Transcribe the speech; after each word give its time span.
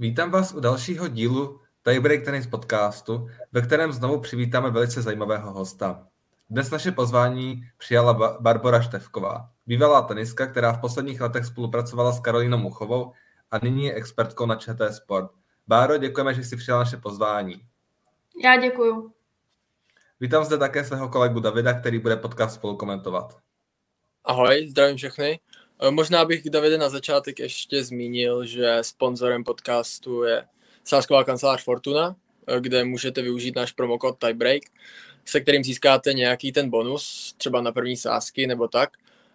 Vítám 0.00 0.30
vás 0.30 0.54
u 0.54 0.60
dalšího 0.60 1.08
dílu 1.08 1.60
Tiebreak 1.82 2.24
Tennis 2.24 2.46
podcastu, 2.46 3.28
ve 3.52 3.62
kterém 3.62 3.92
znovu 3.92 4.20
přivítáme 4.20 4.70
velice 4.70 5.02
zajímavého 5.02 5.52
hosta. 5.52 6.06
Dnes 6.50 6.70
naše 6.70 6.92
pozvání 6.92 7.62
přijala 7.78 8.38
Barbara 8.40 8.82
Števková, 8.82 9.50
bývalá 9.66 10.02
teniska, 10.02 10.46
která 10.46 10.72
v 10.72 10.80
posledních 10.80 11.20
letech 11.20 11.44
spolupracovala 11.44 12.12
s 12.12 12.20
Karolínou 12.20 12.58
Muchovou 12.58 13.12
a 13.50 13.58
nyní 13.58 13.84
je 13.84 13.94
expertkou 13.94 14.46
na 14.46 14.56
ČT 14.56 14.94
Sport. 14.94 15.30
Báro, 15.66 15.98
děkujeme, 15.98 16.34
že 16.34 16.44
jsi 16.44 16.56
přijala 16.56 16.82
naše 16.82 16.96
pozvání. 16.96 17.62
Já 18.44 18.56
děkuju. 18.56 19.12
Vítám 20.20 20.44
zde 20.44 20.58
také 20.58 20.84
svého 20.84 21.08
kolegu 21.08 21.40
Davida, 21.40 21.72
který 21.80 21.98
bude 21.98 22.16
podcast 22.16 22.54
spolu 22.54 22.76
komentovat. 22.76 23.38
Ahoj, 24.24 24.66
zdravím 24.70 24.96
všechny. 24.96 25.40
E, 25.82 25.90
možná 25.90 26.24
bych 26.24 26.50
Davide 26.50 26.78
na 26.78 26.88
začátek 26.88 27.38
ještě 27.38 27.84
zmínil, 27.84 28.44
že 28.44 28.78
sponzorem 28.80 29.44
podcastu 29.44 30.22
je 30.22 30.44
sásková 30.84 31.24
kancelář 31.24 31.64
Fortuna, 31.64 32.16
e, 32.46 32.60
kde 32.60 32.84
můžete 32.84 33.22
využít 33.22 33.56
náš 33.56 33.72
promokód 33.72 34.18
Tiebreak, 34.18 34.62
se 35.24 35.40
kterým 35.40 35.64
získáte 35.64 36.12
nějaký 36.12 36.52
ten 36.52 36.70
bonus, 36.70 37.34
třeba 37.36 37.60
na 37.60 37.72
první 37.72 37.96
sázky 37.96 38.46
nebo 38.46 38.68
tak. 38.68 38.90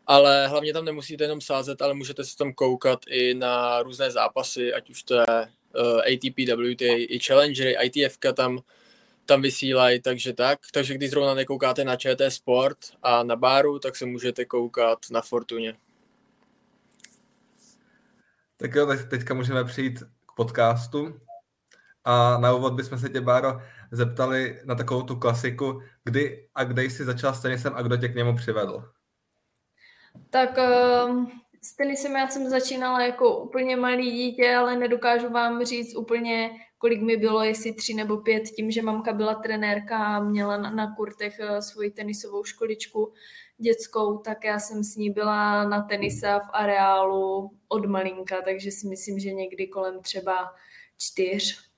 Ale 0.08 0.48
hlavně 0.48 0.74
tam 0.74 0.86
nemusíte 0.86 1.24
jenom 1.24 1.42
sázet, 1.42 1.82
ale 1.82 1.94
můžete 1.94 2.24
se 2.24 2.38
tam 2.38 2.54
koukat 2.54 3.00
i 3.08 3.34
na 3.34 3.84
různé 3.84 4.12
zápasy, 4.12 4.74
ať 4.74 4.90
už 4.90 5.04
to 5.04 5.16
je 5.16 5.26
e, 5.28 5.48
ATP, 6.14 6.40
WTA, 6.40 6.96
i 6.98 7.20
Challengery, 7.20 7.76
ITF 7.84 8.18
tam 8.34 8.60
tam 9.26 9.42
vysílají, 9.42 10.02
takže 10.02 10.34
tak. 10.34 10.60
Takže 10.74 10.94
když 10.94 11.10
zrovna 11.10 11.34
nekoukáte 11.34 11.84
na 11.84 11.96
ČT 11.96 12.32
Sport 12.34 12.78
a 13.04 13.24
na 13.24 13.36
Báru, 13.36 13.80
tak 13.80 13.96
se 13.96 14.06
můžete 14.06 14.46
koukat 14.46 15.00
na 15.12 15.22
Fortuně. 15.22 15.76
Tak 18.58 18.76
jo, 18.76 18.86
tak 18.86 19.10
teďka 19.10 19.34
můžeme 19.34 19.64
přijít 19.64 20.00
k 20.00 20.32
podcastu. 20.36 21.20
A 22.04 22.38
na 22.38 22.54
úvod 22.54 22.74
bychom 22.74 22.98
se 22.98 23.10
tě, 23.10 23.22
Báro, 23.22 23.62
zeptali 23.92 24.62
na 24.66 24.76
takovou 24.76 25.02
tu 25.04 25.16
klasiku, 25.16 25.82
kdy 26.04 26.48
a 26.56 26.64
kde 26.64 26.84
jsi 26.84 27.06
začal 27.06 27.34
s 27.34 27.42
tenisem 27.42 27.74
a 27.76 27.82
kdo 27.82 27.98
tě 27.98 28.08
k 28.08 28.16
němu 28.16 28.36
přivedl? 28.36 28.92
Tak 30.30 30.58
ehm, 30.58 31.28
s 31.62 31.76
tenisem 31.76 32.16
já 32.16 32.28
jsem 32.28 32.50
začínala 32.50 33.06
jako 33.06 33.38
úplně 33.38 33.76
malý 33.76 34.12
dítě, 34.12 34.56
ale 34.56 34.76
nedokážu 34.76 35.30
vám 35.30 35.66
říct 35.66 35.96
úplně, 35.96 36.52
kolik 36.78 37.02
mi 37.02 37.18
bylo, 37.18 37.44
jestli 37.44 37.74
tři 37.74 37.94
nebo 37.94 38.18
pět, 38.18 38.44
tím, 38.44 38.72
že 38.72 38.82
mamka 38.82 39.14
byla 39.14 39.36
trenérka 39.36 39.98
a 39.98 40.20
měla 40.20 40.58
na, 40.58 40.70
na 40.70 40.96
kurtech 40.96 41.40
eh, 41.40 41.62
svoji 41.62 41.92
tenisovou 41.92 42.44
školičku 42.44 43.14
dětskou, 43.58 44.18
tak 44.18 44.44
já 44.44 44.60
jsem 44.60 44.84
s 44.84 44.96
ní 44.96 45.10
byla 45.10 45.64
na 45.64 45.82
tenise 45.82 46.40
v 46.46 46.50
areálu 46.54 47.52
od 47.68 47.86
malinka, 47.86 48.42
takže 48.42 48.72
si 48.72 48.88
myslím, 48.88 49.20
že 49.20 49.34
někdy 49.34 49.68
kolem 49.68 50.02
třeba 50.02 50.54
čtyř. 50.98 51.70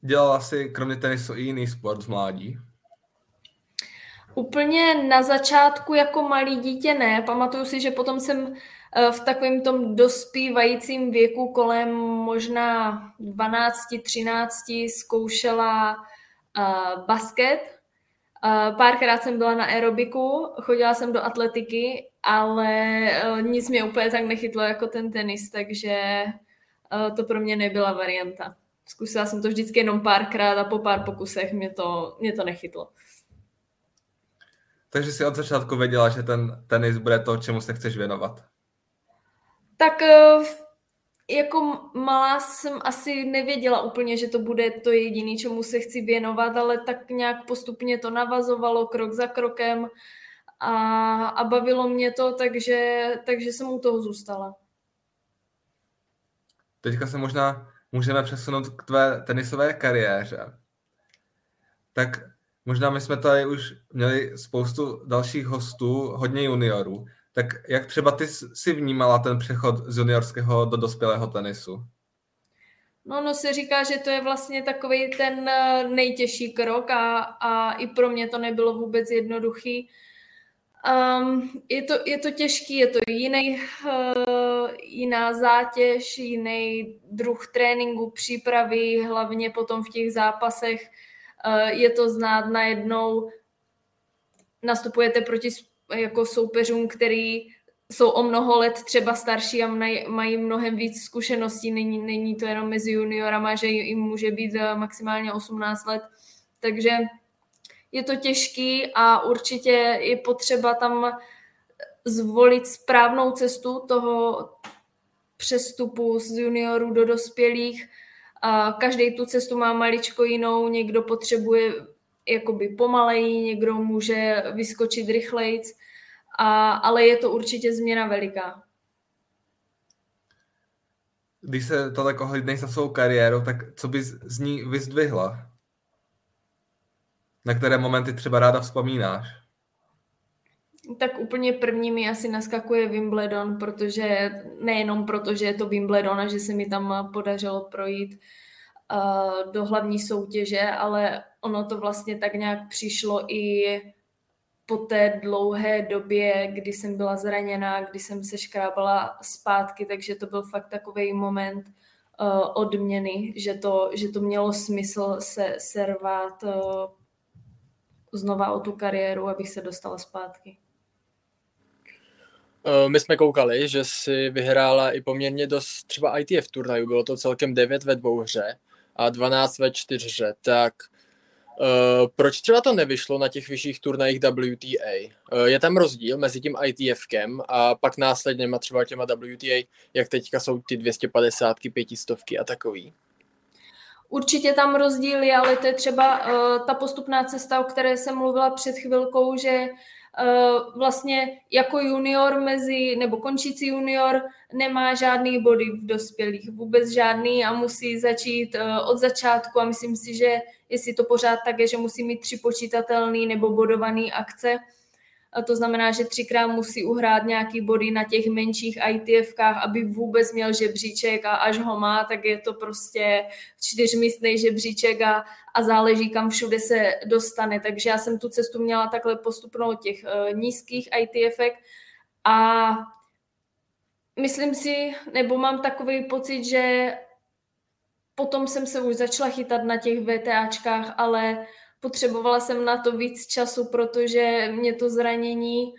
Dělala 0.00 0.40
jsi 0.40 0.68
kromě 0.68 0.96
tenisu 0.96 1.34
i 1.34 1.42
jiný 1.42 1.66
sport 1.66 2.02
v 2.02 2.08
mládí? 2.08 2.58
Úplně 4.34 5.08
na 5.08 5.22
začátku 5.22 5.94
jako 5.94 6.22
malý 6.22 6.56
dítě 6.56 6.94
ne. 6.94 7.22
Pamatuju 7.22 7.64
si, 7.64 7.80
že 7.80 7.90
potom 7.90 8.20
jsem 8.20 8.54
eh, 8.96 9.12
v 9.12 9.20
takovém 9.20 9.60
tom 9.62 9.96
dospívajícím 9.96 11.10
věku 11.10 11.52
kolem 11.52 11.94
možná 12.00 13.00
12, 13.18 13.78
13 14.02 14.54
zkoušela 14.98 15.96
uh, 16.58 17.06
basket. 17.06 17.73
Uh, 18.44 18.76
párkrát 18.76 19.22
jsem 19.22 19.38
byla 19.38 19.54
na 19.54 19.64
aerobiku, 19.64 20.54
chodila 20.62 20.94
jsem 20.94 21.12
do 21.12 21.24
atletiky, 21.24 22.10
ale 22.22 23.08
uh, 23.30 23.42
nic 23.42 23.70
mě 23.70 23.84
úplně 23.84 24.10
tak 24.10 24.24
nechytlo 24.24 24.62
jako 24.62 24.86
ten 24.86 25.12
tenis, 25.12 25.50
takže 25.50 26.24
uh, 26.92 27.16
to 27.16 27.24
pro 27.24 27.40
mě 27.40 27.56
nebyla 27.56 27.92
varianta. 27.92 28.56
Zkusila 28.88 29.26
jsem 29.26 29.42
to 29.42 29.48
vždycky 29.48 29.78
jenom 29.78 30.00
párkrát 30.00 30.58
a 30.58 30.64
po 30.64 30.78
pár 30.78 31.04
pokusech 31.04 31.52
mě 31.52 31.70
to, 31.70 32.16
mě 32.20 32.32
to 32.32 32.44
nechytlo. 32.44 32.88
Takže 34.90 35.12
jsi 35.12 35.24
od 35.24 35.34
začátku 35.34 35.76
věděla, 35.76 36.08
že 36.08 36.22
ten 36.22 36.64
tenis 36.66 36.98
bude 36.98 37.18
to, 37.18 37.36
čemu 37.36 37.60
se 37.60 37.74
chceš 37.74 37.96
věnovat? 37.96 38.44
Tak 39.76 40.02
eh, 40.02 40.38
jako 41.30 41.90
malá 41.94 42.40
jsem 42.40 42.78
asi 42.84 43.24
nevěděla 43.24 43.82
úplně, 43.82 44.16
že 44.16 44.28
to 44.28 44.38
bude 44.38 44.70
to 44.70 44.90
jediné, 44.90 45.36
čemu 45.36 45.62
se 45.62 45.80
chci 45.80 46.00
věnovat, 46.00 46.56
ale 46.56 46.78
tak 46.78 47.10
nějak 47.10 47.46
postupně 47.46 47.98
to 47.98 48.10
navazovalo 48.10 48.86
krok 48.86 49.12
za 49.12 49.26
krokem 49.26 49.88
a, 50.60 51.26
a 51.26 51.44
bavilo 51.44 51.88
mě 51.88 52.12
to, 52.12 52.34
takže, 52.34 53.04
takže 53.26 53.52
jsem 53.52 53.68
u 53.68 53.78
toho 53.78 54.02
zůstala. 54.02 54.54
Teďka 56.80 57.06
se 57.06 57.18
možná 57.18 57.72
můžeme 57.92 58.22
přesunout 58.22 58.68
k 58.68 58.84
tvé 58.84 59.22
tenisové 59.26 59.72
kariéře. 59.72 60.58
Tak 61.92 62.20
možná 62.64 62.90
my 62.90 63.00
jsme 63.00 63.16
tady 63.16 63.46
už 63.46 63.74
měli 63.92 64.38
spoustu 64.38 65.06
dalších 65.06 65.46
hostů, 65.46 66.12
hodně 66.16 66.42
juniorů. 66.42 67.04
Tak 67.34 67.46
jak 67.68 67.86
třeba 67.86 68.10
ty 68.10 68.26
si 68.28 68.72
vnímala 68.72 69.18
ten 69.18 69.38
přechod 69.38 69.76
z 69.86 69.98
juniorského 69.98 70.64
do 70.64 70.76
dospělého 70.76 71.26
tenisu? 71.26 71.84
No, 73.04 73.20
no 73.20 73.34
se 73.34 73.52
říká, 73.52 73.82
že 73.82 73.98
to 73.98 74.10
je 74.10 74.20
vlastně 74.20 74.62
takový 74.62 75.10
ten 75.10 75.48
eh, 75.48 75.88
nejtěžší 75.88 76.52
krok 76.52 76.90
a, 76.90 77.18
a 77.20 77.72
i 77.72 77.86
pro 77.86 78.10
mě 78.10 78.28
to 78.28 78.38
nebylo 78.38 78.74
vůbec 78.74 79.10
jednoduchý. 79.10 79.88
Um, 81.20 81.62
je, 81.68 81.82
to, 81.82 81.94
je 82.06 82.18
to 82.18 82.30
těžký, 82.30 82.76
je 82.76 82.86
to 82.86 82.98
jiný, 83.08 83.60
uh, 83.84 84.70
jiná 84.82 85.32
zátěž, 85.32 86.18
jiný 86.18 86.98
druh 87.10 87.46
tréninku, 87.46 88.10
přípravy, 88.10 89.02
hlavně 89.02 89.50
potom 89.50 89.84
v 89.84 89.88
těch 89.88 90.12
zápasech 90.12 90.90
uh, 91.46 91.68
je 91.68 91.90
to 91.90 92.08
znát 92.08 92.46
najednou, 92.46 93.30
nastupujete 94.62 95.20
proti 95.20 95.50
jako 95.94 96.26
soupeřům, 96.26 96.88
který 96.88 97.46
jsou 97.92 98.10
o 98.10 98.22
mnoho 98.22 98.58
let 98.58 98.82
třeba 98.84 99.14
starší 99.14 99.62
a 99.62 99.66
mají 100.08 100.36
mnohem 100.36 100.76
víc 100.76 101.02
zkušeností. 101.02 101.70
Není, 101.70 101.98
není 101.98 102.36
to 102.36 102.46
jenom 102.46 102.68
mezi 102.68 102.92
juniorama, 102.92 103.54
že 103.54 103.66
jim 103.66 103.98
může 103.98 104.30
být 104.30 104.54
eh, 104.54 104.74
maximálně 104.74 105.32
18 105.32 105.86
let. 105.86 106.02
Takže 106.60 106.90
je 107.92 108.02
to 108.02 108.16
těžký 108.16 108.86
a 108.94 109.22
určitě 109.22 109.70
je 110.00 110.16
potřeba 110.16 110.74
tam 110.74 111.18
zvolit 112.04 112.66
správnou 112.66 113.30
cestu 113.30 113.80
toho 113.88 114.48
přestupu 115.36 116.18
z 116.18 116.38
juniorů 116.38 116.90
do 116.90 117.04
dospělých. 117.04 117.88
Každý 118.80 119.16
tu 119.16 119.26
cestu 119.26 119.58
má 119.58 119.72
maličko 119.72 120.24
jinou, 120.24 120.68
někdo 120.68 121.02
potřebuje 121.02 121.72
jakoby 122.28 122.68
pomaleji, 122.68 123.44
někdo 123.44 123.74
může 123.74 124.42
vyskočit 124.54 125.08
rychlejc, 125.08 125.72
a, 126.38 126.72
ale 126.72 127.06
je 127.06 127.16
to 127.16 127.30
určitě 127.30 127.74
změna 127.74 128.06
veliká. 128.06 128.62
Když 131.40 131.66
se 131.66 131.90
to 131.90 132.04
tak 132.04 132.20
ohlídneš 132.20 132.60
za 132.60 132.68
svou 132.68 132.88
kariéru, 132.88 133.44
tak 133.44 133.56
co 133.76 133.88
bys 133.88 134.06
z 134.06 134.38
ní 134.38 134.62
vyzdvihla? 134.62 135.50
Na 137.44 137.54
které 137.54 137.78
momenty 137.78 138.12
třeba 138.12 138.40
ráda 138.40 138.60
vzpomínáš? 138.60 139.28
Tak 140.98 141.18
úplně 141.18 141.52
první 141.52 141.90
mi 141.90 142.10
asi 142.10 142.28
naskakuje 142.28 142.88
Wimbledon, 142.88 143.58
protože 143.58 144.30
nejenom 144.60 145.06
proto, 145.06 145.34
že 145.34 145.44
je 145.44 145.54
to 145.54 145.68
Wimbledon 145.68 146.20
a 146.20 146.28
že 146.28 146.38
se 146.38 146.54
mi 146.54 146.66
tam 146.66 147.10
podařilo 147.12 147.68
projít 147.70 148.20
uh, 148.92 149.52
do 149.52 149.64
hlavní 149.64 149.98
soutěže, 149.98 150.60
ale 150.60 151.24
ono 151.44 151.64
to 151.64 151.78
vlastně 151.78 152.18
tak 152.18 152.34
nějak 152.34 152.68
přišlo 152.68 153.32
i 153.34 153.82
po 154.66 154.76
té 154.76 155.20
dlouhé 155.22 155.82
době, 155.82 156.48
kdy 156.52 156.72
jsem 156.72 156.96
byla 156.96 157.16
zraněná, 157.16 157.84
kdy 157.84 157.98
jsem 157.98 158.24
se 158.24 158.38
škrábala 158.38 159.18
zpátky, 159.22 159.86
takže 159.86 160.14
to 160.14 160.26
byl 160.26 160.42
fakt 160.42 160.68
takový 160.68 161.12
moment 161.12 161.66
uh, 162.20 162.26
odměny, 162.54 163.32
že 163.36 163.54
to, 163.54 163.90
že 163.94 164.08
to 164.08 164.20
mělo 164.20 164.52
smysl 164.52 165.16
se 165.18 165.56
servat 165.58 166.42
uh, 166.42 166.50
znova 168.12 168.52
o 168.52 168.60
tu 168.60 168.72
kariéru, 168.72 169.28
abych 169.28 169.48
se 169.48 169.60
dostala 169.60 169.98
zpátky. 169.98 170.58
Eh, 172.66 172.88
my 172.88 173.00
jsme 173.00 173.16
koukali, 173.16 173.68
že 173.68 173.84
si 173.84 174.30
vyhrála 174.30 174.92
i 174.92 175.00
poměrně 175.00 175.46
dost 175.46 175.84
třeba 175.86 176.18
ITF 176.18 176.48
turnajů, 176.50 176.86
bylo 176.86 177.04
to 177.04 177.16
celkem 177.16 177.54
9 177.54 177.84
ve 177.84 177.96
dvou 177.96 178.20
hře 178.20 178.58
a 178.96 179.10
12 179.10 179.58
ve 179.58 179.70
čtyřře, 179.70 180.34
tak 180.42 180.74
Uh, 181.60 182.08
proč 182.16 182.40
třeba 182.40 182.60
to 182.60 182.72
nevyšlo 182.72 183.18
na 183.18 183.28
těch 183.28 183.48
vyšších 183.48 183.80
turnajích 183.80 184.18
WTA? 184.18 185.12
Uh, 185.32 185.44
je 185.44 185.60
tam 185.60 185.76
rozdíl 185.76 186.18
mezi 186.18 186.40
tím 186.40 186.56
ITFkem 186.64 187.40
a 187.48 187.74
pak 187.74 187.98
následně 187.98 188.48
třeba 188.58 188.84
těma 188.84 189.04
WTA, 189.04 189.66
jak 189.94 190.08
teďka 190.08 190.40
jsou 190.40 190.60
ty 190.68 190.76
250, 190.76 191.56
500 191.74 192.18
a 192.40 192.44
takový? 192.44 192.94
Určitě 194.08 194.52
tam 194.52 194.74
rozdíl 194.74 195.22
je, 195.22 195.36
ale 195.36 195.56
to 195.56 195.66
je 195.66 195.74
třeba 195.74 196.26
uh, 196.26 196.66
ta 196.66 196.74
postupná 196.74 197.24
cesta, 197.24 197.60
o 197.60 197.64
které 197.64 197.96
jsem 197.96 198.18
mluvila 198.18 198.50
před 198.50 198.72
chvilkou, 198.72 199.36
že 199.36 199.68
vlastně 200.76 201.40
jako 201.50 201.80
junior 201.80 202.40
mezi, 202.40 202.96
nebo 202.96 203.16
končící 203.16 203.66
junior 203.66 204.22
nemá 204.52 204.94
žádný 204.94 205.42
body 205.42 205.64
v 205.64 205.86
dospělých, 205.86 206.50
vůbec 206.50 206.88
žádný 206.88 207.44
a 207.44 207.52
musí 207.52 207.98
začít 207.98 208.56
od 208.90 208.98
začátku 208.98 209.60
a 209.60 209.64
myslím 209.64 209.96
si, 209.96 210.14
že 210.14 210.38
jestli 210.68 210.94
to 210.94 211.04
pořád 211.04 211.38
tak 211.44 211.58
je, 211.58 211.68
že 211.68 211.76
musí 211.76 212.04
mít 212.04 212.20
tři 212.20 212.36
počítatelný 212.36 213.26
nebo 213.26 213.50
bodovaný 213.50 214.12
akce, 214.12 214.56
a 215.34 215.42
to 215.42 215.56
znamená, 215.56 215.90
že 215.90 216.04
třikrát 216.04 216.46
musí 216.46 216.84
uhrát 216.84 217.24
nějaký 217.24 217.60
body 217.60 217.90
na 217.90 218.04
těch 218.04 218.26
menších 218.26 218.78
ITFkách, 218.88 219.64
aby 219.64 219.84
vůbec 219.84 220.32
měl 220.32 220.52
žebříček 220.52 221.24
a 221.24 221.30
až 221.30 221.58
ho 221.58 221.80
má, 221.80 222.04
tak 222.04 222.24
je 222.24 222.38
to 222.38 222.54
prostě 222.54 223.26
čtyřmístný 223.62 224.38
žebříček 224.38 225.00
a, 225.00 225.24
a 225.54 225.62
záleží, 225.62 226.10
kam 226.10 226.30
všude 226.30 226.60
se 226.60 226.92
dostane. 227.06 227.60
Takže 227.60 227.90
já 227.90 227.98
jsem 227.98 228.18
tu 228.18 228.28
cestu 228.28 228.62
měla 228.62 228.86
takhle 228.86 229.16
postupnou 229.16 229.74
těch 229.74 230.04
uh, 230.04 230.38
nízkých 230.38 230.88
ITFek 230.98 231.54
a 232.24 232.70
myslím 234.20 234.54
si, 234.54 234.94
nebo 235.12 235.38
mám 235.38 235.62
takový 235.62 236.04
pocit, 236.04 236.44
že 236.44 236.94
potom 238.14 238.46
jsem 238.46 238.66
se 238.66 238.80
už 238.80 238.96
začala 238.96 239.30
chytat 239.30 239.64
na 239.64 239.76
těch 239.76 239.98
VTAčkách, 240.00 240.94
ale 240.96 241.46
potřebovala 241.84 242.40
jsem 242.40 242.64
na 242.64 242.82
to 242.82 242.96
víc 242.96 243.26
času, 243.26 243.64
protože 243.64 244.48
mě 244.52 244.72
to 244.72 244.90
zranění 244.90 245.74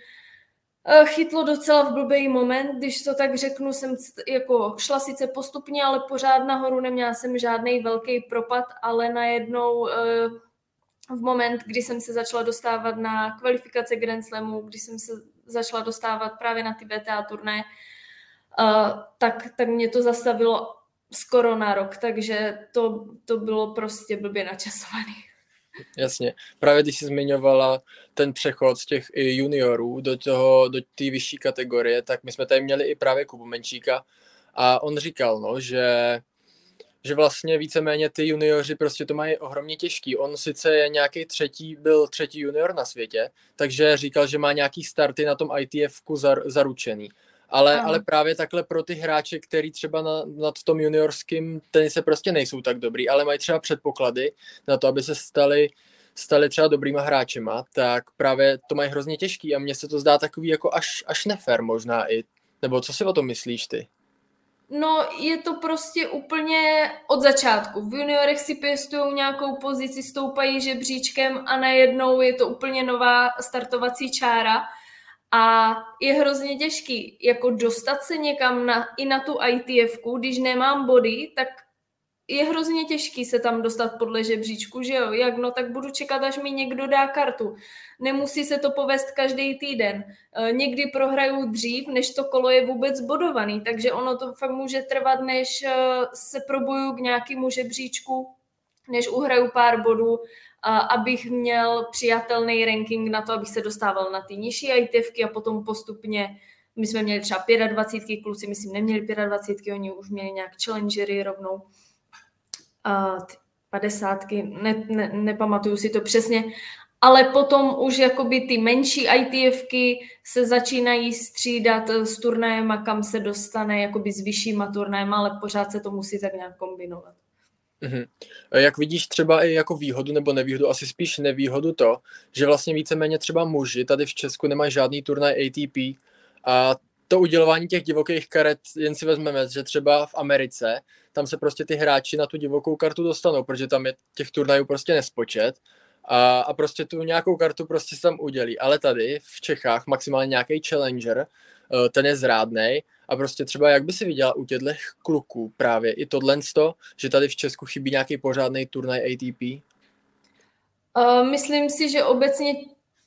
eh, 0.86 1.06
chytlo 1.06 1.44
docela 1.44 1.90
v 1.90 1.94
blbý 1.94 2.28
moment, 2.28 2.78
když 2.78 3.04
to 3.04 3.16
tak 3.16 3.36
řeknu, 3.36 3.74
jsem 3.74 3.96
jako 4.28 4.76
šla 4.78 5.00
sice 5.00 5.28
postupně, 5.28 5.84
ale 5.84 6.00
pořád 6.10 6.38
nahoru 6.38 6.80
neměla 6.80 7.14
jsem 7.14 7.38
žádný 7.38 7.80
velký 7.80 8.22
propad, 8.22 8.66
ale 8.82 9.10
najednou 9.10 9.90
eh, 9.90 10.30
v 11.10 11.22
moment, 11.22 11.62
kdy 11.66 11.82
jsem 11.82 12.02
se 12.02 12.14
začala 12.14 12.44
dostávat 12.44 12.98
na 12.98 13.40
kvalifikace 13.40 13.96
Grand 13.96 14.26
Slamu, 14.26 14.62
kdy 14.62 14.78
jsem 14.78 15.00
se 15.00 15.12
začala 15.46 15.84
dostávat 15.84 16.30
právě 16.30 16.64
na 16.64 16.74
ty 16.74 16.86
BTA 16.86 17.24
turné, 17.24 17.64
eh, 18.60 18.94
tak, 19.18 19.48
tak 19.58 19.68
mě 19.68 19.90
to 19.90 20.02
zastavilo 20.02 20.76
skoro 21.12 21.56
na 21.56 21.74
rok, 21.74 21.98
takže 21.98 22.68
to, 22.74 23.06
to 23.26 23.38
bylo 23.38 23.74
prostě 23.74 24.18
blbě 24.18 24.44
načasovaný. 24.44 25.35
Jasně. 25.98 26.34
Právě 26.60 26.84
když 26.84 26.98
jsi 26.98 27.06
zmiňovala 27.06 27.82
ten 28.14 28.34
přechod 28.34 28.78
z 28.78 28.86
těch 28.86 29.08
juniorů 29.16 30.02
do 30.02 30.18
toho, 30.18 30.68
do 30.70 30.82
té 30.96 31.10
vyšší 31.10 31.38
kategorie, 31.38 32.02
tak 32.02 32.24
my 32.24 32.32
jsme 32.32 32.46
tady 32.46 32.62
měli 32.62 32.84
i 32.84 32.96
právě 32.96 33.26
Kubu 33.26 33.46
Menčíka 33.46 34.06
a 34.54 34.84
on 34.84 34.98
říkal, 34.98 35.40
no, 35.40 35.60
že 35.60 36.20
že 37.06 37.16
vlastně 37.16 37.58
víceméně 37.58 38.10
ty 38.10 38.28
junioři 38.28 38.76
prostě 38.76 39.06
to 39.06 39.14
mají 39.14 39.38
ohromně 39.38 39.78
těžký. 39.78 40.18
On 40.18 40.38
sice 40.38 40.76
je 40.76 40.90
nějaký 40.90 41.26
třetí, 41.26 41.76
byl 41.76 42.08
třetí 42.08 42.40
junior 42.40 42.76
na 42.76 42.86
světě, 42.86 43.30
takže 43.56 43.98
říkal, 43.98 44.28
že 44.28 44.38
má 44.38 44.54
nějaký 44.54 44.84
starty 44.84 45.26
na 45.26 45.36
tom 45.36 45.50
ITF-ku 45.58 46.16
zaručený. 46.46 47.10
Ale, 47.50 47.82
ale 47.82 48.00
právě 48.00 48.36
takhle 48.36 48.64
pro 48.64 48.84
ty 48.84 48.94
hráče, 48.94 49.40
který 49.40 49.72
třeba 49.72 50.02
na, 50.02 50.24
na 50.26 50.52
tom 50.64 50.80
juniorském 50.80 51.62
tenise 51.72 52.02
prostě 52.02 52.32
nejsou 52.32 52.62
tak 52.62 52.80
dobrý, 52.80 53.10
ale 53.10 53.26
mají 53.26 53.40
třeba 53.40 53.60
předpoklady 53.60 54.32
na 54.68 54.78
to, 54.78 54.88
aby 54.88 55.04
se 55.04 55.16
stali, 55.16 55.70
stali 56.16 56.50
třeba 56.50 56.68
dobrýma 56.68 57.02
hráčema, 57.02 57.66
tak 57.74 58.04
právě 58.18 58.60
to 58.70 58.76
mají 58.76 58.90
hrozně 58.90 59.18
těžký 59.18 59.56
a 59.56 59.60
mně 59.60 59.76
se 59.76 59.88
to 59.88 60.00
zdá 60.00 60.18
takový 60.18 60.48
jako 60.48 60.74
až, 60.74 61.04
až 61.08 61.26
nefér 61.26 61.62
možná 61.62 62.12
i. 62.12 62.24
Nebo 62.62 62.82
co 62.82 62.94
si 62.94 63.06
o 63.06 63.14
tom 63.14 63.26
myslíš 63.26 63.68
ty? 63.68 63.88
No, 64.70 65.06
je 65.20 65.38
to 65.38 65.54
prostě 65.54 66.08
úplně 66.08 66.92
od 67.08 67.22
začátku. 67.22 67.90
V 67.90 67.94
juniorech 67.94 68.40
si 68.40 68.56
pěstují 68.56 69.14
nějakou 69.14 69.56
pozici, 69.56 70.04
stoupají 70.04 70.62
žebříčkem 70.62 71.44
a 71.48 71.58
najednou 71.58 72.22
je 72.22 72.34
to 72.34 72.48
úplně 72.48 72.84
nová 72.84 73.30
startovací 73.42 74.12
čára 74.12 74.64
a 75.32 75.76
je 76.02 76.14
hrozně 76.14 76.56
těžký 76.56 77.18
jako 77.22 77.50
dostat 77.50 78.04
se 78.04 78.18
někam 78.18 78.66
na, 78.66 78.88
i 78.98 79.06
na 79.06 79.20
tu 79.20 79.38
itf 79.48 80.00
když 80.20 80.38
nemám 80.38 80.86
body, 80.86 81.32
tak 81.36 81.48
je 82.28 82.44
hrozně 82.46 82.86
těžký 82.86 83.26
se 83.26 83.40
tam 83.40 83.62
dostat 83.62 83.98
podle 84.00 84.24
žebříčku, 84.24 84.82
že 84.82 84.94
jo? 84.94 85.12
Jak 85.12 85.38
no, 85.38 85.52
tak 85.52 85.72
budu 85.72 85.90
čekat, 85.90 86.24
až 86.24 86.38
mi 86.38 86.52
někdo 86.52 86.88
dá 86.88 87.08
kartu. 87.08 87.56
Nemusí 88.00 88.44
se 88.44 88.58
to 88.58 88.72
povést 88.72 89.12
každý 89.12 89.60
týden. 89.60 90.04
E, 90.36 90.52
někdy 90.52 90.84
prohraju 90.94 91.52
dřív, 91.52 91.88
než 91.88 92.14
to 92.14 92.24
kolo 92.24 92.50
je 92.50 92.66
vůbec 92.66 93.02
bodovaný, 93.02 93.62
takže 93.62 93.92
ono 93.92 94.18
to 94.18 94.34
fakt 94.34 94.52
může 94.52 94.82
trvat, 94.82 95.20
než 95.22 95.64
e, 95.64 95.74
se 96.14 96.40
probuju 96.48 96.94
k 96.94 97.00
nějakému 97.00 97.50
žebříčku, 97.50 98.28
než 98.90 99.08
uhraju 99.08 99.52
pár 99.54 99.82
bodů 99.82 100.20
abych 100.72 101.32
měl 101.32 101.88
přijatelný 101.92 102.66
ranking 102.66 103.10
na 103.10 103.22
to, 103.22 103.34
abych 103.34 103.50
se 103.50 103.62
dostával 103.62 104.12
na 104.12 104.22
ty 104.22 104.38
nižší 104.38 104.72
ITFky 104.72 105.24
a 105.24 105.28
potom 105.28 105.64
postupně 105.64 106.40
my 106.76 106.88
jsme 106.88 107.04
měli 107.04 107.22
třeba 107.22 107.46
25, 107.68 108.18
kluci 108.18 108.48
myslím 108.48 108.74
neměli 108.74 109.08
25, 109.26 109.74
oni 109.74 109.92
už 109.92 110.10
měli 110.10 110.32
nějak 110.32 110.52
challengery 110.66 111.24
rovnou. 111.24 111.62
A 112.84 113.18
50, 113.70 114.26
ne, 114.44 114.84
ne, 114.90 115.10
nepamatuju 115.14 115.78
si 115.78 115.90
to 115.90 116.02
přesně, 116.02 116.44
ale 117.02 117.24
potom 117.24 117.76
už 117.80 117.98
jakoby 117.98 118.42
ty 118.42 118.58
menší 118.58 119.08
ITFky 119.08 120.00
se 120.24 120.46
začínají 120.46 121.14
střídat 121.14 121.90
s 121.90 122.20
turnajem, 122.20 122.82
kam 122.86 123.04
se 123.04 123.20
dostane 123.20 123.82
jakoby 123.82 124.12
s 124.12 124.22
vyššíma 124.22 124.72
turnajem, 124.72 125.14
ale 125.14 125.38
pořád 125.42 125.72
se 125.72 125.80
to 125.80 125.92
musí 125.92 126.20
tak 126.20 126.34
nějak 126.34 126.58
kombinovat. 126.58 127.16
Mm-hmm. 127.86 128.08
Jak 128.54 128.78
vidíš 128.78 129.08
třeba 129.08 129.44
i 129.44 129.54
jako 129.54 129.78
výhodu 129.78 130.14
nebo 130.14 130.34
nevýhodu, 130.34 130.70
asi 130.70 130.88
spíš 130.88 131.18
nevýhodu 131.18 131.74
to, 131.74 131.98
že 132.32 132.46
vlastně 132.46 132.74
víceméně 132.74 133.18
třeba 133.18 133.46
muži 133.46 133.86
tady 133.86 134.06
v 134.06 134.14
Česku 134.14 134.48
nemají 134.48 134.72
žádný 134.72 135.02
turnaj 135.02 135.48
ATP 135.48 135.78
a 136.46 136.76
to 137.08 137.20
udělování 137.20 137.68
těch 137.68 137.84
divokých 137.84 138.30
karet, 138.30 138.60
jen 138.78 138.96
si 138.96 139.06
vezmeme, 139.06 139.48
že 139.48 139.64
třeba 139.64 140.06
v 140.06 140.16
Americe, 140.16 140.82
tam 141.14 141.28
se 141.28 141.38
prostě 141.38 141.66
ty 141.66 141.76
hráči 141.76 142.18
na 142.18 142.26
tu 142.26 142.38
divokou 142.38 142.76
kartu 142.76 143.04
dostanou, 143.04 143.44
protože 143.44 143.68
tam 143.68 143.86
je 143.86 143.94
těch 144.16 144.32
turnajů 144.32 144.66
prostě 144.66 144.94
nespočet 144.94 145.60
a, 146.06 146.40
a 146.40 146.54
prostě 146.54 146.86
tu 146.86 147.04
nějakou 147.04 147.36
kartu 147.36 147.66
prostě 147.66 147.96
se 147.96 148.02
tam 148.02 148.18
udělí. 148.20 148.60
Ale 148.60 148.80
tady 148.80 149.20
v 149.24 149.42
Čechách 149.42 149.88
maximálně 149.88 150.30
nějaký 150.30 150.62
challenger, 150.70 151.28
eh, 151.28 151.90
ten 151.90 152.06
je 152.06 152.16
zrádnej 152.16 152.84
a 153.10 153.16
prostě 153.16 153.46
třeba 153.46 153.70
jak 153.70 153.84
by 153.84 153.94
si 153.94 154.06
viděla 154.06 154.36
u 154.36 154.46
těchto 154.46 154.72
kluků 155.04 155.54
právě 155.58 155.94
i 155.94 156.06
tohle, 156.06 156.40
že 156.98 157.10
tady 157.10 157.28
v 157.28 157.36
Česku 157.36 157.66
chybí 157.66 157.92
nějaký 157.92 158.18
pořádný 158.18 158.66
turnaj 158.66 159.14
ATP? 159.14 159.42
Uh, 160.98 161.28
myslím 161.30 161.70
si, 161.70 161.90
že 161.90 162.04
obecně 162.04 162.56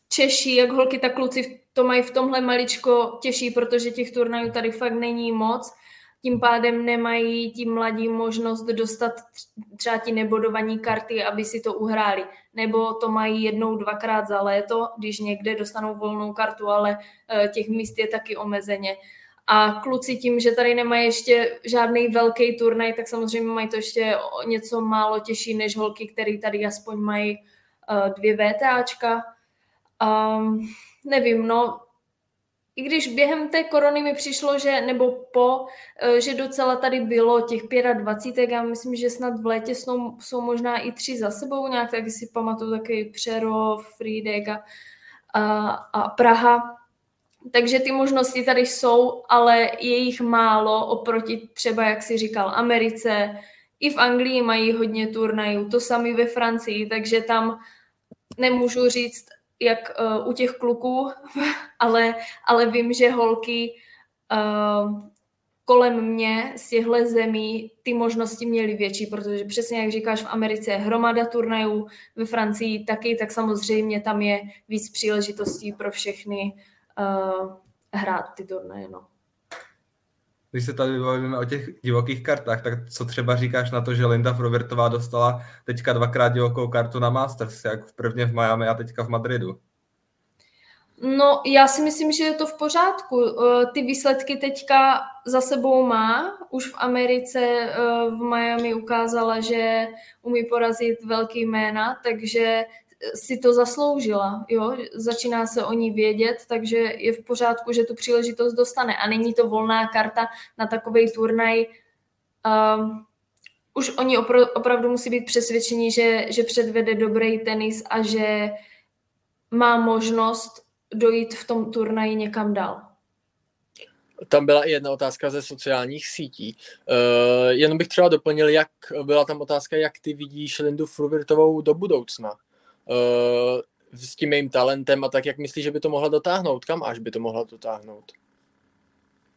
Češi, 0.09 0.55
jak 0.55 0.71
holky, 0.71 0.99
tak 0.99 1.15
kluci 1.15 1.61
to 1.73 1.85
mají 1.85 2.03
v 2.03 2.11
tomhle 2.11 2.41
maličko 2.41 3.19
těžší, 3.23 3.51
protože 3.51 3.91
těch 3.91 4.11
turnajů 4.11 4.53
tady 4.53 4.71
fakt 4.71 4.93
není 4.93 5.33
moc. 5.33 5.75
Tím 6.23 6.41
pádem 6.41 6.85
nemají 6.85 7.51
ti 7.53 7.67
mladí 7.67 8.09
možnost 8.09 8.67
dostat 8.67 9.13
třeba 9.77 9.99
ti 9.99 10.13
nebodovaní 10.13 10.79
karty, 10.79 11.25
aby 11.25 11.45
si 11.45 11.61
to 11.61 11.75
uhráli. 11.75 12.25
Nebo 12.55 12.95
to 12.95 13.09
mají 13.09 13.43
jednou, 13.43 13.77
dvakrát 13.77 14.29
za 14.29 14.43
léto, 14.43 14.89
když 14.99 15.19
někde 15.19 15.55
dostanou 15.55 15.95
volnou 15.95 16.33
kartu, 16.33 16.69
ale 16.69 16.99
eh, 17.29 17.49
těch 17.49 17.69
míst 17.69 17.99
je 17.99 18.07
taky 18.07 18.37
omezeně. 18.37 18.97
A 19.51 19.81
kluci 19.83 20.17
tím, 20.17 20.41
že 20.41 20.53
tady 20.53 20.75
nemají 20.75 21.05
ještě 21.05 21.59
žádný 21.65 22.09
velký 22.09 22.57
turnaj, 22.57 22.93
tak 22.93 23.09
samozřejmě 23.09 23.49
mají 23.49 23.69
to 23.69 23.77
ještě 23.77 24.17
něco 24.47 24.81
málo 24.81 25.21
těžší 25.21 25.55
než 25.55 25.77
holky, 25.77 26.07
které 26.07 26.39
tady 26.39 26.67
aspoň 26.67 26.99
mají 26.99 27.39
uh, 27.91 28.15
dvě 28.15 28.37
VTAčka. 28.37 29.23
Um, 30.39 30.69
nevím, 31.05 31.47
no, 31.47 31.81
i 32.77 32.83
když 32.83 33.09
během 33.09 33.49
té 33.49 33.65
korony 33.65 34.03
mi 34.03 34.15
přišlo, 34.15 34.59
že, 34.59 34.81
nebo 34.81 35.11
po, 35.33 35.59
uh, 35.59 35.67
že 36.19 36.35
docela 36.35 36.77
tady 36.77 37.01
bylo 37.01 37.41
těch 37.41 37.63
25, 37.95 38.51
já 38.51 38.63
myslím, 38.63 38.95
že 38.95 39.11
snad 39.11 39.41
v 39.41 39.47
létě 39.47 39.75
jsou, 39.75 40.17
jsou 40.21 40.41
možná 40.41 40.79
i 40.79 40.93
tři 40.93 41.19
za 41.19 41.31
sebou 41.31 41.69
nějak, 41.69 41.91
tak 41.91 42.11
si 42.11 42.31
pamatuju 42.35 42.71
takový 42.71 43.05
Přerov, 43.05 43.95
Friedek 43.97 44.49
a, 44.49 44.63
a, 45.35 45.71
a 45.71 46.09
Praha, 46.09 46.78
takže 47.53 47.81
ty 47.81 47.93
možnosti 47.93 48.45
tady 48.45 48.61
jsou, 48.61 49.23
ale 49.29 49.71
je 49.81 49.97
jich 49.97 50.21
málo 50.21 50.87
oproti 50.87 51.49
třeba, 51.55 51.85
jak 51.85 52.03
si 52.03 52.19
říkal, 52.19 52.53
Americe. 52.55 53.39
I 53.81 53.91
v 53.91 53.99
Anglii 53.99 54.43
mají 54.43 54.73
hodně 54.73 55.07
turnajů, 55.07 55.69
to 55.69 55.81
sami 55.81 56.15
ve 56.15 56.27
Francii, 56.27 56.87
takže 56.87 57.21
tam 57.21 57.59
nemůžu 58.39 58.89
říct, 58.89 59.27
jak 59.61 59.79
uh, 60.01 60.29
u 60.29 60.33
těch 60.33 60.51
kluků, 60.51 61.11
ale, 61.79 62.15
ale 62.47 62.67
vím, 62.67 62.93
že 62.93 63.11
holky 63.11 63.75
uh, 64.33 65.09
kolem 65.65 66.05
mě 66.05 66.53
z 66.57 66.69
těchto 66.69 67.07
zemí 67.07 67.71
ty 67.83 67.95
možnosti 67.95 68.47
měly 68.47 68.75
větší, 68.75 69.07
protože 69.07 69.45
přesně 69.45 69.81
jak 69.81 69.93
říkáš, 69.93 70.23
v 70.23 70.29
Americe 70.31 70.71
je 70.71 70.77
hromada 70.77 71.27
turnajů, 71.27 71.87
ve 72.17 72.25
Francii 72.25 72.85
taky, 72.85 73.17
tak 73.17 73.33
samozřejmě 73.33 74.01
tam 74.01 74.23
je 74.23 74.41
víc 74.69 74.91
příležitostí 74.91 75.73
pro 75.73 75.91
všechny 75.91 76.55
uh, 76.99 77.57
hrát 77.95 78.35
ty 78.35 78.45
turnaje. 78.45 78.89
No. 78.89 79.07
Když 80.51 80.65
se 80.65 80.73
tady 80.73 81.01
bavíme 81.01 81.39
o 81.39 81.45
těch 81.45 81.81
divokých 81.83 82.23
kartách, 82.23 82.63
tak 82.63 82.91
co 82.91 83.05
třeba 83.05 83.37
říkáš 83.37 83.71
na 83.71 83.81
to, 83.81 83.95
že 83.95 84.07
Linda 84.07 84.35
Frovertová 84.35 84.89
dostala 84.89 85.43
teďka 85.65 85.93
dvakrát 85.93 86.29
divokou 86.29 86.69
kartu 86.69 86.99
na 86.99 87.11
Masters, 87.11 87.65
jak 87.65 87.93
prvně 87.93 88.27
v 88.27 88.35
Miami 88.35 88.69
a 88.69 88.75
teďka 88.75 89.05
v 89.05 89.09
Madridu? 89.09 89.59
No, 91.03 91.43
já 91.47 91.69
si 91.69 91.83
myslím, 91.83 92.13
že 92.13 92.25
je 92.25 92.35
to 92.35 92.47
v 92.47 92.59
pořádku. 92.59 93.25
Eh, 93.25 93.67
ty 93.75 93.83
výsledky 93.83 94.37
teďka 94.37 95.01
za 95.27 95.41
sebou 95.41 95.87
má. 95.87 96.39
Už 96.51 96.67
v 96.67 96.75
Americe 96.77 97.41
eh, 97.41 97.77
v 98.11 98.23
Miami 98.31 98.75
ukázala, 98.75 99.41
že 99.41 99.89
umí 100.23 100.45
porazit 100.45 101.05
velký 101.05 101.47
jména, 101.47 102.01
takže 102.03 102.65
si 103.15 103.39
to 103.39 103.53
zasloužila. 103.53 104.45
Jo? 104.49 104.77
Začíná 104.95 105.47
se 105.47 105.65
o 105.65 105.73
ní 105.73 105.91
vědět, 105.91 106.37
takže 106.49 106.77
je 106.77 107.13
v 107.13 107.25
pořádku, 107.25 107.73
že 107.73 107.85
tu 107.85 107.95
příležitost 107.95 108.55
dostane. 108.55 108.97
A 108.97 109.09
není 109.09 109.35
to 109.35 109.49
volná 109.49 109.89
karta 109.89 110.27
na 110.59 110.67
takový 110.67 111.13
turnaj. 111.13 111.67
Um, 112.77 113.07
už 113.75 113.97
oni 113.99 114.19
opr- 114.19 114.49
opravdu 114.55 114.89
musí 114.89 115.11
být 115.11 115.25
přesvědčeni, 115.25 115.93
že, 115.93 116.27
že 116.33 116.43
předvede 116.43 116.95
dobrý 116.95 117.39
tenis 117.39 117.83
a 117.91 118.03
že 118.03 118.51
má 119.51 119.81
možnost 119.81 120.63
dojít 120.95 121.35
v 121.35 121.47
tom 121.47 121.73
turnaji 121.73 122.17
někam 122.17 122.55
dál. 122.55 122.81
Tam 124.29 124.47
byla 124.47 124.65
i 124.65 124.71
jedna 124.71 124.91
otázka 124.91 125.31
ze 125.31 125.43
sociálních 125.43 126.07
sítí. 126.07 126.57
Uh, 126.89 127.49
jenom 127.49 127.79
bych 127.79 127.89
třeba 127.89 128.09
doplnil, 128.09 128.49
jak 128.49 128.69
byla 129.03 129.25
tam 129.25 129.41
otázka, 129.41 129.77
jak 129.77 129.93
ty 130.03 130.15
vidíš 130.15 130.59
Lindu 130.59 130.87
Fruvirtovou 130.87 131.61
do 131.61 131.75
budoucna. 131.75 132.37
Uh, 132.89 133.61
s 133.93 134.17
tím 134.17 134.33
jejím 134.33 134.49
talentem 134.49 135.05
a 135.05 135.09
tak, 135.09 135.27
jak 135.27 135.39
myslíš, 135.39 135.65
že 135.65 135.71
by 135.71 135.81
to 135.81 135.89
mohla 135.89 136.09
dotáhnout? 136.09 136.65
Kam 136.65 136.83
až 136.83 136.99
by 136.99 137.11
to 137.11 137.21
mohla 137.21 137.45
dotáhnout? 137.45 138.13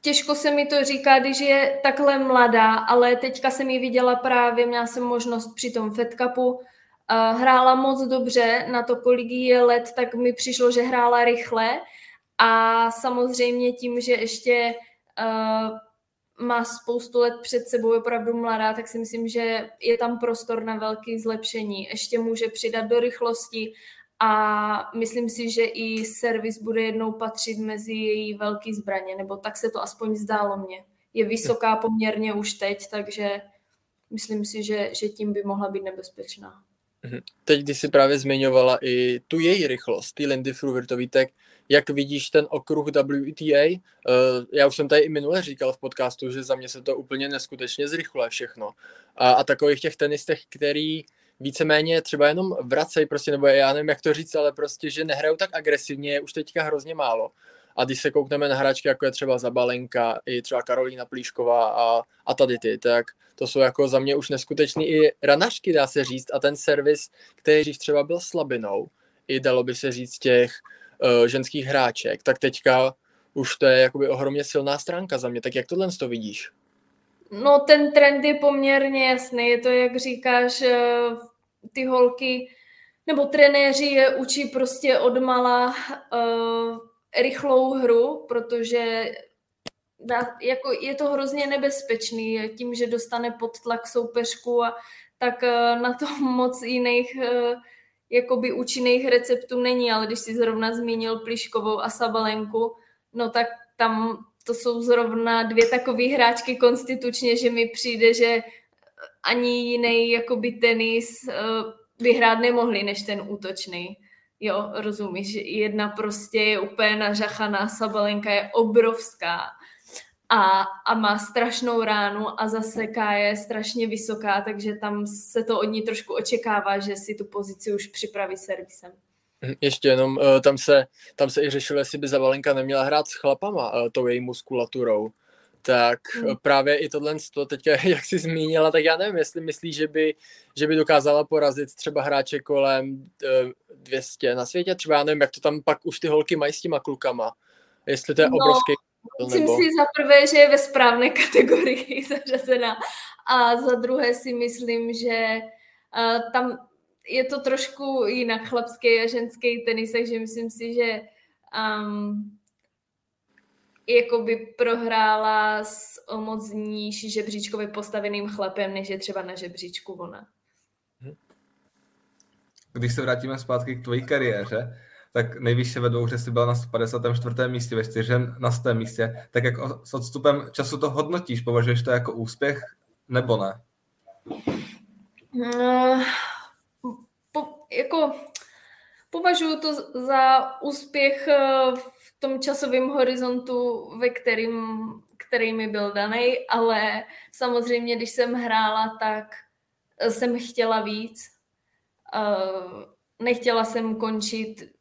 Těžko 0.02 0.36
se 0.36 0.52
mi 0.52 0.66
to 0.66 0.84
říká, 0.84 1.20
když 1.20 1.40
je 1.40 1.80
takhle 1.84 2.20
mladá, 2.20 2.74
ale 2.74 3.16
teďka 3.16 3.52
jsem 3.52 3.70
ji 3.70 3.80
viděla 3.80 4.16
právě, 4.16 4.66
měla 4.66 4.88
jsem 4.88 5.04
možnost 5.04 5.56
při 5.56 5.72
tom 5.72 5.94
Fed 5.94 6.16
Cupu, 6.22 6.60
hrála 7.10 7.76
moc 7.76 8.08
dobře, 8.08 8.68
na 8.72 8.84
to, 8.84 8.96
kolik 8.96 9.32
je 9.32 9.64
let, 9.64 9.94
tak 9.96 10.16
mi 10.16 10.34
přišlo, 10.34 10.72
že 10.72 10.82
hrála 10.82 11.24
rychle 11.24 11.82
a 12.38 12.92
samozřejmě 12.92 13.74
tím, 13.74 14.02
že 14.02 14.12
ještě 14.12 14.74
uh, 15.20 15.78
má 16.42 16.66
spoustu 16.66 17.20
let 17.20 17.34
před 17.42 17.68
sebou, 17.68 17.94
je 17.94 18.00
opravdu 18.00 18.38
mladá, 18.38 18.74
tak 18.74 18.88
si 18.88 19.00
myslím, 19.00 19.28
že 19.28 19.70
je 19.82 19.98
tam 19.98 20.20
prostor 20.20 20.64
na 20.64 20.76
velké 20.76 21.20
zlepšení. 21.20 21.84
Ještě 21.84 22.20
může 22.20 22.48
přidat 22.48 22.82
do 22.82 23.00
rychlosti 23.00 23.74
a 24.20 24.92
myslím 24.96 25.30
si, 25.30 25.50
že 25.50 25.64
i 25.64 26.06
servis 26.06 26.62
bude 26.62 26.82
jednou 26.82 27.12
patřit 27.12 27.58
mezi 27.58 27.94
její 27.94 28.34
velký 28.34 28.74
zbraně, 28.74 29.16
nebo 29.16 29.38
tak 29.38 29.58
se 29.58 29.70
to 29.70 29.82
aspoň 29.82 30.16
zdálo 30.16 30.58
mně. 30.58 30.84
Je 31.14 31.26
vysoká 31.26 31.76
poměrně 31.76 32.34
už 32.34 32.54
teď, 32.54 32.84
takže 32.92 33.42
myslím 34.10 34.46
si, 34.46 34.64
že, 34.64 34.92
že 35.00 35.10
tím 35.10 35.34
by 35.34 35.44
mohla 35.44 35.70
být 35.70 35.84
nebezpečná. 35.84 36.64
Mhm. 37.04 37.20
Teď, 37.44 37.62
když 37.62 37.80
jsi 37.80 37.88
právě 37.88 38.20
zmiňovala 38.20 38.78
i 38.82 39.20
tu 39.20 39.40
její 39.40 39.68
rychlost, 39.68 40.14
ty 40.14 40.26
Lindy 40.26 40.54
Fruvertový, 40.54 41.08
tak 41.08 41.28
jak 41.72 41.90
vidíš 41.90 42.30
ten 42.30 42.48
okruh 42.50 42.88
WTA? 42.88 43.66
Uh, 43.66 44.46
já 44.52 44.68
už 44.68 44.76
jsem 44.76 44.88
tady 44.88 45.02
i 45.02 45.10
minule 45.10 45.42
říkal 45.42 45.74
v 45.74 45.78
podcastu, 45.78 46.32
že 46.32 46.44
za 46.44 46.56
mě 46.56 46.70
se 46.70 46.82
to 46.82 46.96
úplně 46.96 47.30
neskutečně 47.30 47.88
zrychluje 47.88 48.30
všechno. 48.30 48.70
A, 49.16 49.32
a 49.32 49.44
takových 49.44 49.80
těch 49.80 49.96
tenistech, 49.96 50.42
který 50.50 51.04
víceméně 51.40 52.02
třeba 52.02 52.28
jenom 52.28 52.56
vracej, 52.64 53.06
prostě, 53.06 53.32
nebo 53.32 53.48
já 53.48 53.74
nevím, 53.74 53.90
jak 53.90 54.02
to 54.02 54.14
říct, 54.14 54.36
ale 54.36 54.52
prostě, 54.52 54.90
že 54.90 55.06
nehrajou 55.06 55.36
tak 55.36 55.50
agresivně, 55.54 56.14
je 56.14 56.22
už 56.22 56.34
teďka 56.34 56.64
hrozně 56.64 56.96
málo. 56.96 57.32
A 57.76 57.86
když 57.86 58.02
se 58.02 58.12
koukneme 58.12 58.50
na 58.50 58.56
hráčky, 58.56 58.88
jako 58.88 59.06
je 59.06 59.12
třeba 59.12 59.38
Zabalenka, 59.38 60.20
i 60.26 60.42
třeba 60.42 60.62
Karolína 60.62 61.06
Plíšková 61.06 61.70
a, 61.70 62.04
a 62.26 62.34
tady 62.34 62.58
ty, 62.58 62.78
tak 62.78 63.06
to 63.36 63.48
jsou 63.48 63.60
jako 63.60 63.88
za 63.88 64.00
mě 64.00 64.16
už 64.16 64.30
neskutečný 64.30 64.88
i 64.90 65.12
ranařky, 65.24 65.74
dá 65.74 65.88
se 65.88 66.04
říct, 66.04 66.34
a 66.34 66.40
ten 66.40 66.56
servis, 66.56 67.10
který 67.36 67.78
třeba 67.78 68.04
byl 68.04 68.20
slabinou, 68.20 68.88
i 69.28 69.40
dalo 69.40 69.64
by 69.64 69.76
se 69.76 69.92
říct 69.92 70.20
těch 70.20 70.52
uh, 71.02 71.28
ženských 71.28 71.66
hráček, 71.66 72.24
tak 72.24 72.40
teďka 72.40 72.94
už 73.34 73.56
to 73.56 73.66
je 73.66 73.80
jakoby 73.80 74.10
ohromně 74.10 74.44
silná 74.44 74.78
stránka 74.78 75.18
za 75.18 75.30
mě. 75.30 75.42
Tak 75.42 75.56
jak 75.56 75.66
tohle 75.66 75.88
to 76.00 76.08
vidíš? 76.08 76.50
No 77.32 77.60
ten 77.60 77.92
trend 77.92 78.26
je 78.26 78.34
poměrně 78.34 79.08
jasný. 79.10 79.48
Je 79.48 79.58
to, 79.58 79.70
jak 79.70 80.00
říkáš, 80.00 80.62
eh, 80.62 81.16
ty 81.74 81.86
holky 81.86 82.48
nebo 83.08 83.26
trenéři 83.26 83.86
je 83.86 84.16
učí 84.16 84.46
prostě 84.46 85.00
od 85.00 85.18
mala 85.18 85.68
uh, 86.14 86.78
rychlou 87.22 87.74
hru, 87.74 88.26
protože 88.28 89.12
dá, 90.00 90.36
jako 90.42 90.72
je 90.72 90.96
to 90.96 91.06
hrozně 91.06 91.48
nebezpečný 91.48 92.50
tím, 92.58 92.74
že 92.74 92.88
dostane 92.88 93.32
pod 93.32 93.60
tlak 93.60 93.88
soupeřku 93.88 94.64
a 94.64 94.76
tak 95.18 95.44
uh, 95.44 95.82
na 95.82 95.94
to 95.94 96.06
moc 96.20 96.62
jiných 96.62 97.18
uh, 97.18 97.60
jakoby 98.12 98.52
účinných 98.52 99.08
receptů 99.08 99.62
není, 99.62 99.92
ale 99.92 100.08
když 100.08 100.20
si 100.20 100.36
zrovna 100.36 100.74
zmínil 100.74 101.20
Pliškovou 101.20 101.80
a 101.82 101.90
Sabalenku, 101.90 102.76
no 103.14 103.30
tak 103.30 103.48
tam 103.78 104.26
to 104.44 104.54
jsou 104.54 104.82
zrovna 104.82 105.44
dvě 105.44 105.68
takové 105.68 106.04
hráčky 106.04 106.56
konstitučně, 106.56 107.38
že 107.38 107.50
mi 107.50 107.68
přijde, 107.68 108.14
že 108.14 108.44
ani 109.24 109.72
jiný 109.72 110.12
jakoby 110.12 110.52
tenis 110.52 111.10
uh, 111.28 111.72
vyhrát 112.00 112.40
nemohli 112.40 112.84
než 112.84 113.02
ten 113.02 113.22
útočný. 113.28 113.98
Jo, 114.40 114.70
rozumíš, 114.74 115.34
jedna 115.34 115.90
prostě 115.90 116.42
je 116.42 116.60
úplně 116.60 116.96
nařachaná, 116.96 117.68
Sabalenka 117.68 118.32
je 118.32 118.50
obrovská 118.54 119.40
a, 120.32 120.62
a 120.86 120.94
má 120.94 121.20
strašnou 121.20 121.84
ránu 121.84 122.42
a 122.42 122.48
zase 122.48 122.88
K 122.88 123.18
je 123.18 123.38
strašně 123.38 123.88
vysoká, 123.88 124.42
takže 124.42 124.74
tam 124.74 125.08
se 125.08 125.44
to 125.44 125.60
od 125.60 125.64
ní 125.64 125.82
trošku 125.82 126.14
očekává, 126.14 126.80
že 126.80 126.96
si 126.96 127.16
tu 127.16 127.26
pozici 127.26 127.74
už 127.74 127.88
připraví 127.88 128.38
servisem. 128.38 128.92
Hm, 129.46 129.54
ještě 129.62 129.88
jenom, 129.88 130.20
eh, 130.22 130.42
tam 130.42 130.58
se, 130.58 130.86
tam 131.16 131.30
se 131.30 131.44
i 131.44 131.50
řešilo, 131.50 131.80
jestli 131.80 131.98
by 131.98 132.08
Zavalenka 132.08 132.54
neměla 132.54 132.84
hrát 132.84 133.08
s 133.08 133.14
chlapama, 133.14 133.72
eh, 133.76 133.90
tou 133.90 134.08
její 134.08 134.20
muskulaturou. 134.20 135.10
Tak 135.62 136.00
hmm. 136.16 136.36
právě 136.42 136.78
i 136.78 136.90
tohle, 136.90 137.16
to 137.34 137.46
teďka, 137.46 137.72
jak 137.88 138.06
jsi 138.06 138.20
zmínila, 138.20 138.72
tak 138.72 138.84
já 138.84 138.98
nevím, 138.98 139.18
jestli 139.18 139.42
myslíš, 139.42 139.76
že 139.76 139.88
by, 139.88 140.16
že 140.58 140.68
by 140.68 140.76
dokázala 140.76 141.24
porazit 141.24 141.76
třeba 141.76 142.02
hráče 142.02 142.40
kolem 142.40 143.10
200 143.76 144.36
na 144.36 144.46
světě, 144.46 144.76
třeba 144.76 144.98
já 144.98 145.04
nevím, 145.04 145.22
jak 145.22 145.32
to 145.32 145.40
tam 145.40 145.62
pak 145.62 145.86
už 145.86 146.00
ty 146.00 146.08
holky 146.08 146.36
mají 146.36 146.54
s 146.54 146.62
těma 146.62 146.80
klukama. 146.80 147.34
Jestli 147.86 148.16
to 148.16 148.22
je 148.22 148.30
no, 148.30 148.36
obrovský 148.36 148.74
Myslím 149.20 149.42
nebo... 149.42 149.58
si 149.58 149.64
za 149.64 149.86
prvé, 149.96 150.28
že 150.28 150.38
je 150.38 150.50
ve 150.50 150.58
správné 150.58 151.10
kategorii 151.10 152.04
zařazena 152.10 152.76
a 153.28 153.62
za 153.62 153.76
druhé 153.76 154.14
si 154.14 154.34
myslím, 154.34 154.94
že 154.94 155.40
uh, 155.98 156.32
tam 156.32 156.68
je 157.08 157.24
to 157.24 157.40
trošku 157.40 158.06
jinak 158.06 158.48
chlapský 158.48 159.00
a 159.00 159.08
ženský 159.08 159.66
tenis, 159.66 159.92
takže 159.92 160.20
myslím 160.20 160.50
si, 160.50 160.74
že 160.74 161.02
um, 161.82 162.38
jakoby 163.88 164.54
prohrála 164.58 165.64
s 165.64 166.08
o 166.08 166.18
moc 166.18 166.52
níž 166.52 167.14
žebříčkově 167.14 167.68
postaveným 167.68 168.30
chlapem, 168.30 168.74
než 168.74 168.90
je 168.90 168.98
třeba 168.98 169.22
na 169.22 169.36
žebříčku 169.36 169.94
ona. 169.94 170.28
Když 172.74 172.96
se 172.96 173.02
vrátíme 173.02 173.40
zpátky 173.40 173.76
k 173.76 173.84
tvojí 173.84 174.06
kariéře, 174.06 174.78
tak 175.14 175.40
nejvyšší 175.40 175.80
ve 175.80 175.90
dvouhře 175.90 176.18
si 176.18 176.32
byla 176.32 176.46
na 176.46 176.56
154. 176.56 177.48
místě, 177.48 177.76
ve 177.76 177.84
čtyři 177.84 178.14
na 178.40 178.52
100. 178.52 178.74
místě. 178.74 179.28
Tak 179.32 179.44
jak 179.44 179.54
s 179.84 179.94
odstupem 179.94 180.50
času 180.52 180.78
to 180.78 180.90
hodnotíš? 180.90 181.42
Považuješ 181.42 181.84
to 181.84 181.92
jako 181.92 182.14
úspěch 182.14 182.62
nebo 183.08 183.38
ne? 183.38 183.62
Uh, 185.34 186.04
po, 187.32 187.48
jako, 187.72 188.12
považuji 189.10 189.60
to 189.60 189.74
za 190.08 190.52
úspěch 190.62 191.28
eh, 191.28 191.72
v 191.76 192.20
tom 192.20 192.40
časovém 192.40 192.90
horizontu, 192.90 193.90
ve 194.00 194.10
kterým, 194.10 194.78
který 195.18 195.54
mi 195.54 195.68
byl 195.68 195.92
daný, 195.92 196.48
ale 196.50 197.04
samozřejmě, 197.32 197.96
když 197.96 198.10
jsem 198.10 198.34
hrála, 198.34 198.98
tak 199.00 199.26
jsem 200.10 200.40
chtěla 200.40 200.82
víc. 200.82 201.32
Uh, 202.16 202.84
nechtěla 203.20 203.64
jsem 203.64 203.96
končit 203.96 204.72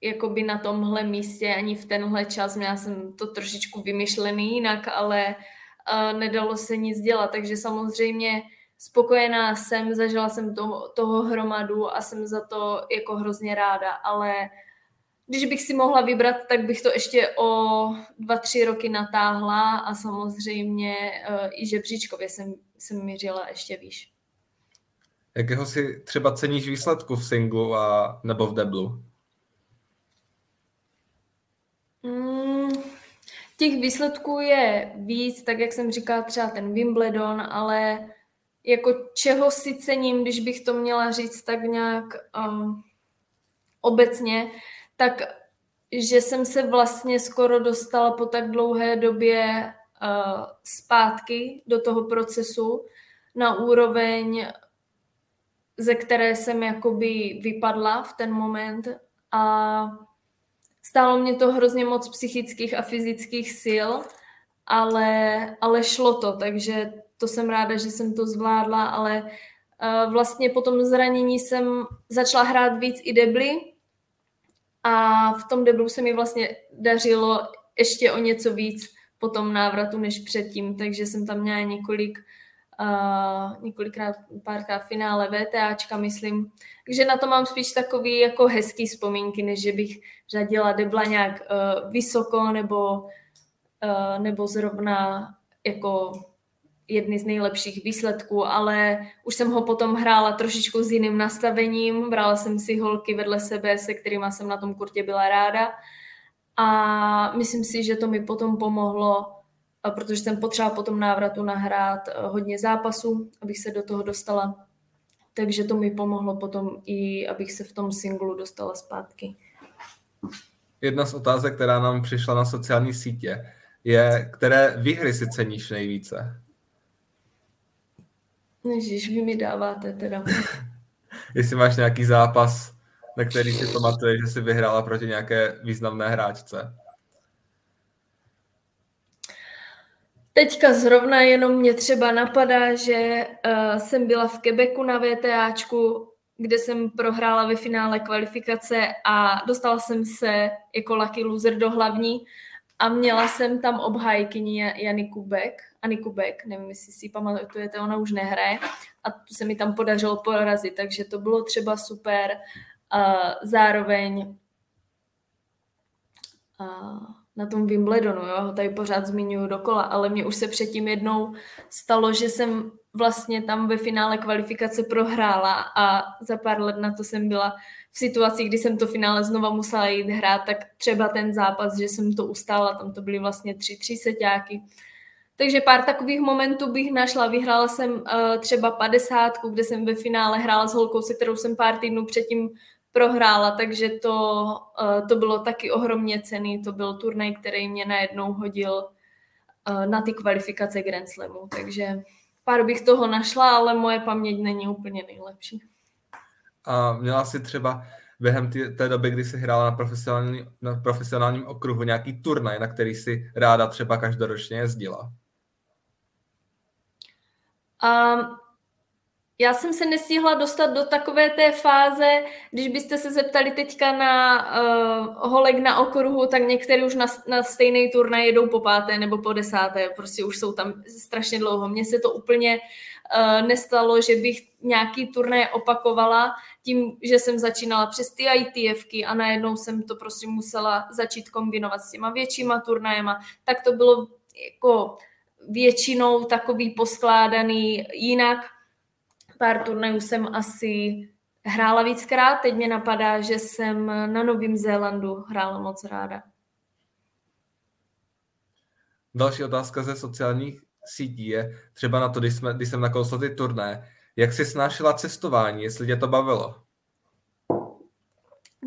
jakoby 0.00 0.42
na 0.42 0.58
tomhle 0.58 1.02
místě 1.04 1.54
ani 1.54 1.74
v 1.74 1.84
tenhle 1.84 2.24
čas. 2.24 2.56
Měla 2.56 2.76
jsem 2.76 3.12
to 3.12 3.26
trošičku 3.26 3.82
vymyšlený 3.82 4.54
jinak, 4.54 4.88
ale 4.88 5.36
uh, 5.36 6.18
nedalo 6.18 6.56
se 6.56 6.76
nic 6.76 7.00
dělat. 7.00 7.30
Takže 7.30 7.56
samozřejmě 7.56 8.42
spokojená 8.78 9.56
jsem, 9.56 9.94
zažila 9.94 10.28
jsem 10.28 10.54
to, 10.54 10.92
toho 10.96 11.22
hromadu 11.22 11.94
a 11.94 12.00
jsem 12.00 12.26
za 12.26 12.46
to 12.46 12.80
jako 12.96 13.16
hrozně 13.16 13.54
ráda, 13.54 13.90
ale 13.90 14.34
když 15.26 15.46
bych 15.46 15.62
si 15.62 15.74
mohla 15.74 16.00
vybrat, 16.00 16.36
tak 16.48 16.66
bych 16.66 16.82
to 16.82 16.88
ještě 16.88 17.28
o 17.38 17.78
dva, 18.18 18.38
tři 18.38 18.64
roky 18.64 18.88
natáhla 18.88 19.78
a 19.78 19.94
samozřejmě 19.94 20.94
uh, 21.30 21.62
i 21.62 21.66
žebříčkově 21.66 22.28
jsem, 22.28 22.54
jsem 22.78 23.04
mířila 23.04 23.48
ještě 23.48 23.76
výš. 23.76 24.12
Jakého 25.36 25.66
si 25.66 26.02
třeba 26.04 26.32
ceníš 26.32 26.68
výsledku 26.68 27.16
v 27.16 27.24
singlu 27.24 27.74
a 27.74 28.20
nebo 28.24 28.46
v 28.46 28.54
deblu? 28.54 29.02
Mm, 32.02 32.70
těch 33.56 33.80
výsledků 33.80 34.40
je 34.40 34.92
víc, 34.96 35.42
tak 35.42 35.58
jak 35.58 35.72
jsem 35.72 35.92
říkala, 35.92 36.22
třeba 36.22 36.50
ten 36.50 36.74
Wimbledon, 36.74 37.40
ale 37.40 38.08
jako 38.64 38.94
čeho 39.14 39.50
si 39.50 39.74
cením, 39.74 40.22
když 40.22 40.40
bych 40.40 40.60
to 40.60 40.74
měla 40.74 41.10
říct 41.10 41.42
tak 41.42 41.62
nějak 41.62 42.04
um, 42.48 42.82
obecně, 43.80 44.50
tak 44.96 45.22
že 45.92 46.20
jsem 46.20 46.44
se 46.44 46.66
vlastně 46.66 47.20
skoro 47.20 47.60
dostala 47.60 48.12
po 48.12 48.26
tak 48.26 48.50
dlouhé 48.50 48.96
době 48.96 49.72
uh, 50.02 50.44
zpátky 50.64 51.62
do 51.66 51.80
toho 51.80 52.04
procesu 52.04 52.86
na 53.34 53.58
úroveň, 53.58 54.46
ze 55.76 55.94
které 55.94 56.36
jsem 56.36 56.62
jakoby 56.62 57.40
vypadla 57.42 58.02
v 58.02 58.12
ten 58.12 58.32
moment 58.32 58.88
a 59.32 60.07
stálo 60.88 61.18
mě 61.18 61.34
to 61.34 61.52
hrozně 61.52 61.84
moc 61.84 62.08
psychických 62.08 62.74
a 62.74 62.82
fyzických 62.82 63.52
sil, 63.62 63.90
ale, 64.66 65.10
ale 65.60 65.84
šlo 65.84 66.20
to, 66.20 66.36
takže 66.36 66.92
to 67.18 67.28
jsem 67.28 67.50
ráda, 67.50 67.76
že 67.76 67.90
jsem 67.90 68.14
to 68.14 68.26
zvládla, 68.26 68.84
ale 68.86 69.22
uh, 69.22 70.12
vlastně 70.12 70.50
po 70.50 70.62
tom 70.62 70.84
zranění 70.84 71.38
jsem 71.38 71.86
začala 72.08 72.44
hrát 72.44 72.78
víc 72.78 73.00
i 73.04 73.12
debly 73.12 73.60
a 74.82 75.32
v 75.32 75.48
tom 75.48 75.64
deblu 75.64 75.88
se 75.88 76.02
mi 76.02 76.14
vlastně 76.14 76.56
dařilo 76.72 77.40
ještě 77.78 78.12
o 78.12 78.18
něco 78.18 78.54
víc 78.54 78.94
po 79.18 79.28
tom 79.28 79.52
návratu 79.52 79.98
než 79.98 80.18
předtím, 80.18 80.76
takže 80.76 81.06
jsem 81.06 81.26
tam 81.26 81.40
měla 81.40 81.60
několik 81.60 82.18
uh, 82.80 83.62
několikrát, 83.62 84.16
párkrát 84.42 84.78
finále 84.78 85.28
VTAčka, 85.28 85.96
myslím. 85.96 86.52
Takže 86.86 87.04
na 87.04 87.16
to 87.16 87.26
mám 87.26 87.46
spíš 87.46 87.72
takový 87.72 88.18
jako 88.18 88.46
hezký 88.46 88.86
vzpomínky, 88.86 89.42
než 89.42 89.62
že 89.62 89.72
bych 89.72 90.00
řadila 90.30 90.72
debla 90.72 91.04
nějak 91.04 91.42
uh, 91.50 91.90
vysoko 91.92 92.52
nebo, 92.52 92.92
uh, 92.92 94.18
nebo 94.18 94.46
zrovna 94.46 95.28
jako 95.66 96.12
jedny 96.88 97.18
z 97.18 97.24
nejlepších 97.24 97.84
výsledků, 97.84 98.46
ale 98.46 99.06
už 99.24 99.34
jsem 99.34 99.50
ho 99.50 99.62
potom 99.62 99.94
hrála 99.94 100.32
trošičku 100.32 100.82
s 100.82 100.90
jiným 100.90 101.18
nastavením, 101.18 102.10
brala 102.10 102.36
jsem 102.36 102.58
si 102.58 102.78
holky 102.78 103.14
vedle 103.14 103.40
sebe, 103.40 103.78
se 103.78 103.94
kterými 103.94 104.26
jsem 104.30 104.48
na 104.48 104.56
tom 104.56 104.74
kurtě 104.74 105.02
byla 105.02 105.28
ráda. 105.28 105.72
A 106.56 107.36
myslím 107.36 107.64
si, 107.64 107.84
že 107.84 107.96
to 107.96 108.08
mi 108.08 108.20
potom 108.20 108.56
pomohlo, 108.56 109.37
protože 109.82 110.16
jsem 110.16 110.36
potřeba 110.36 110.70
po 110.70 110.82
tom 110.82 111.00
návratu 111.00 111.42
nahrát 111.42 112.08
eh, 112.08 112.12
hodně 112.26 112.58
zápasů, 112.58 113.30
abych 113.42 113.58
se 113.58 113.70
do 113.70 113.82
toho 113.82 114.02
dostala. 114.02 114.66
Takže 115.34 115.64
to 115.64 115.76
mi 115.76 115.90
pomohlo 115.90 116.36
potom 116.36 116.70
i, 116.84 117.28
abych 117.28 117.52
se 117.52 117.64
v 117.64 117.72
tom 117.72 117.92
singlu 117.92 118.34
dostala 118.34 118.74
zpátky. 118.74 119.36
Jedna 120.80 121.06
z 121.06 121.14
otázek, 121.14 121.54
která 121.54 121.78
nám 121.78 122.02
přišla 122.02 122.34
na 122.34 122.44
sociální 122.44 122.94
sítě, 122.94 123.52
je, 123.84 124.30
které 124.34 124.76
výhry 124.76 125.14
si 125.14 125.30
ceníš 125.30 125.70
nejvíce? 125.70 126.42
Ježíš, 128.64 129.08
vy 129.08 129.22
mi 129.22 129.36
dáváte 129.36 129.92
teda. 129.92 130.24
Jestli 131.34 131.56
máš 131.56 131.76
nějaký 131.76 132.04
zápas, 132.04 132.72
na 133.16 133.24
který 133.24 133.52
si 133.52 133.72
pamatuješ, 133.72 134.20
že 134.20 134.32
jsi 134.32 134.40
vyhrála 134.40 134.82
proti 134.82 135.06
nějaké 135.06 135.58
významné 135.64 136.08
hráčce. 136.08 136.74
Teďka 140.38 140.72
zrovna 140.72 141.20
jenom 141.20 141.52
mě 141.52 141.74
třeba 141.74 142.12
napadá, 142.12 142.74
že 142.74 143.26
uh, 143.46 143.76
jsem 143.78 144.06
byla 144.06 144.28
v 144.28 144.38
Quebecu 144.38 144.82
na 144.82 144.98
VTAčku, 144.98 146.12
kde 146.36 146.58
jsem 146.58 146.90
prohrála 146.90 147.46
ve 147.46 147.56
finále 147.56 148.00
kvalifikace 148.00 148.86
a 149.04 149.42
dostala 149.46 149.78
jsem 149.78 150.04
se 150.04 150.50
jako 150.76 150.96
lucky 150.96 151.24
loser 151.24 151.58
do 151.58 151.70
hlavní 151.70 152.24
a 152.78 152.88
měla 152.88 153.28
jsem 153.28 153.60
tam 153.60 153.80
obhájkyni 153.80 154.72
Janiku 154.76 155.22
Beck, 155.22 155.54
Aniku 155.82 156.12
Beck, 156.12 156.44
nevím, 156.46 156.68
jestli 156.68 156.92
si 156.92 157.08
pamatujete, 157.08 157.80
ona 157.80 157.96
už 157.96 158.12
nehraje 158.12 158.58
a 159.04 159.10
to 159.10 159.34
se 159.34 159.44
mi 159.44 159.56
tam 159.56 159.74
podařilo 159.74 160.16
porazit, 160.16 160.74
takže 160.74 161.04
to 161.04 161.18
bylo 161.18 161.42
třeba 161.42 161.76
super. 161.76 162.30
Uh, 162.94 163.32
zároveň 163.42 164.36
uh, 166.60 167.06
na 167.38 167.46
tom 167.46 167.66
Wimbledonu, 167.66 168.20
jo, 168.20 168.40
ho 168.40 168.52
tady 168.52 168.68
pořád 168.68 169.06
zmiňuji 169.06 169.46
dokola, 169.46 169.82
ale 169.82 170.08
mě 170.08 170.26
už 170.26 170.36
se 170.36 170.48
předtím 170.48 170.88
jednou 170.88 171.34
stalo, 171.70 172.12
že 172.12 172.28
jsem 172.28 172.70
vlastně 172.94 173.42
tam 173.42 173.68
ve 173.68 173.76
finále 173.76 174.18
kvalifikace 174.18 174.82
prohrála 174.82 175.64
a 175.76 176.02
za 176.20 176.36
pár 176.36 176.60
let 176.60 176.76
na 176.76 176.94
to 176.94 177.04
jsem 177.04 177.28
byla 177.28 177.56
v 177.92 177.98
situaci, 177.98 178.44
kdy 178.44 178.58
jsem 178.58 178.78
to 178.78 178.86
finále 178.86 179.24
znova 179.24 179.50
musela 179.50 179.88
jít 179.88 180.10
hrát, 180.10 180.42
tak 180.46 180.56
třeba 180.76 181.08
ten 181.08 181.34
zápas, 181.34 181.78
že 181.78 181.84
jsem 181.84 182.12
to 182.12 182.26
ustála, 182.26 182.74
tam 182.74 182.92
to 182.92 183.02
byly 183.02 183.18
vlastně 183.18 183.54
tři, 183.54 183.76
tři 183.76 183.96
seťáky. 183.96 184.60
Takže 185.36 185.60
pár 185.60 185.82
takových 185.82 186.20
momentů 186.20 186.72
bych 186.72 186.92
našla. 186.92 187.26
Vyhrála 187.26 187.68
jsem 187.68 187.92
uh, 187.92 188.02
třeba 188.40 188.70
padesátku, 188.70 189.50
kde 189.50 189.64
jsem 189.64 189.84
ve 189.84 189.94
finále 189.94 190.38
hrála 190.38 190.66
s 190.66 190.74
holkou, 190.74 191.02
se 191.02 191.14
kterou 191.14 191.36
jsem 191.36 191.56
pár 191.56 191.78
týdnů 191.78 192.06
předtím 192.06 192.50
prohrála, 192.92 193.50
takže 193.50 193.88
to, 193.88 194.44
uh, 194.82 195.08
to 195.08 195.16
bylo 195.16 195.38
taky 195.38 195.70
ohromně 195.70 196.22
cený. 196.22 196.62
To 196.62 196.72
byl 196.72 196.94
turnaj, 196.94 197.34
který 197.34 197.68
mě 197.68 197.84
najednou 197.84 198.32
hodil 198.32 198.88
uh, 199.70 199.86
na 199.86 200.02
ty 200.02 200.12
kvalifikace 200.12 200.82
Grand 200.82 201.08
Slamu, 201.08 201.48
takže 201.48 202.02
pár 202.44 202.64
bych 202.64 202.80
toho 202.80 203.06
našla, 203.06 203.56
ale 203.56 203.74
moje 203.74 204.00
paměť 204.00 204.42
není 204.42 204.68
úplně 204.68 205.02
nejlepší. 205.06 205.62
A 206.64 206.92
měla 206.92 207.24
si 207.24 207.40
třeba 207.40 207.86
během 208.20 208.50
tý, 208.50 208.76
té 208.76 208.88
doby, 208.88 209.10
kdy 209.10 209.24
jsi 209.24 209.38
hrála 209.38 209.64
na, 209.64 209.76
profesionální, 209.76 210.46
na 210.62 210.74
profesionálním 210.74 211.46
okruhu 211.46 211.82
nějaký 211.82 212.22
turnaj, 212.22 212.58
na 212.58 212.66
který 212.66 212.94
si 212.94 213.30
ráda 213.36 213.66
třeba 213.66 213.96
každoročně 213.96 214.56
jezdila? 214.56 215.12
Um, 217.84 218.38
já 219.40 219.54
jsem 219.54 219.72
se 219.72 219.86
nestihla 219.86 220.34
dostat 220.34 220.66
do 220.66 220.84
takové 220.84 221.30
té 221.30 221.52
fáze, 221.52 222.24
když 222.50 222.68
byste 222.68 222.98
se 222.98 223.12
zeptali 223.12 223.50
teďka 223.50 223.92
na 223.92 224.44
uh, 224.60 225.30
holek 225.30 225.58
na 225.58 225.78
okruhu, 225.78 226.26
tak 226.26 226.42
některý 226.42 226.84
už 226.84 226.94
na, 226.94 227.06
na 227.28 227.42
stejný 227.42 227.90
turnaj 227.90 228.26
jedou 228.26 228.48
po 228.48 228.60
páté 228.60 228.98
nebo 228.98 229.18
po 229.18 229.32
desáté, 229.32 229.88
prostě 229.96 230.24
už 230.24 230.38
jsou 230.38 230.52
tam 230.52 230.82
strašně 230.98 231.38
dlouho. 231.38 231.68
Mně 231.68 231.84
se 231.84 231.98
to 231.98 232.10
úplně 232.10 232.58
uh, 232.58 233.48
nestalo, 233.48 234.02
že 234.02 234.16
bych 234.16 234.42
nějaký 234.62 235.06
turnaj 235.06 235.48
opakovala 235.52 236.34
tím, 236.64 236.96
že 237.02 237.18
jsem 237.18 237.38
začínala 237.38 237.86
přes 237.86 238.14
ty 238.14 238.24
ITFky 238.24 239.04
a 239.04 239.14
najednou 239.14 239.56
jsem 239.56 239.82
to 239.82 239.96
prostě 239.96 240.26
musela 240.26 240.88
začít 240.90 241.28
kombinovat 241.28 241.80
s 241.80 241.90
těma 241.90 242.10
většíma 242.10 242.60
turnajema, 242.60 243.20
tak 243.44 243.62
to 243.62 243.72
bylo 243.72 244.08
jako 244.52 244.96
většinou 245.48 246.24
takový 246.24 246.70
poskládaný 246.70 247.86
jinak. 247.92 248.57
Pár 249.38 249.62
turnajů 249.62 250.00
jsem 250.00 250.34
asi 250.34 250.92
hrála 251.44 251.82
víckrát, 251.82 252.40
teď 252.40 252.54
mě 252.54 252.68
napadá, 252.68 253.20
že 253.20 253.34
jsem 253.34 253.86
na 253.86 254.22
Novém 254.22 254.56
Zélandu 254.56 255.14
hrála 255.14 255.58
moc 255.58 255.84
ráda. 255.84 256.22
Další 259.14 259.44
otázka 259.44 259.82
ze 259.82 259.96
sociálních 259.96 260.60
sítí 260.84 261.26
je 261.26 261.58
třeba 261.72 262.00
na 262.00 262.08
to, 262.08 262.20
když, 262.20 262.34
jsme, 262.34 262.54
když 262.54 262.68
jsem 262.68 262.80
nakousl 262.80 263.18
ty 263.18 263.30
turné, 263.30 263.88
jak 264.16 264.32
jsi 264.32 264.44
snášela 264.44 264.92
cestování, 264.92 265.62
jestli 265.62 265.86
tě 265.86 265.96
to 265.96 266.08
bavilo? 266.08 266.54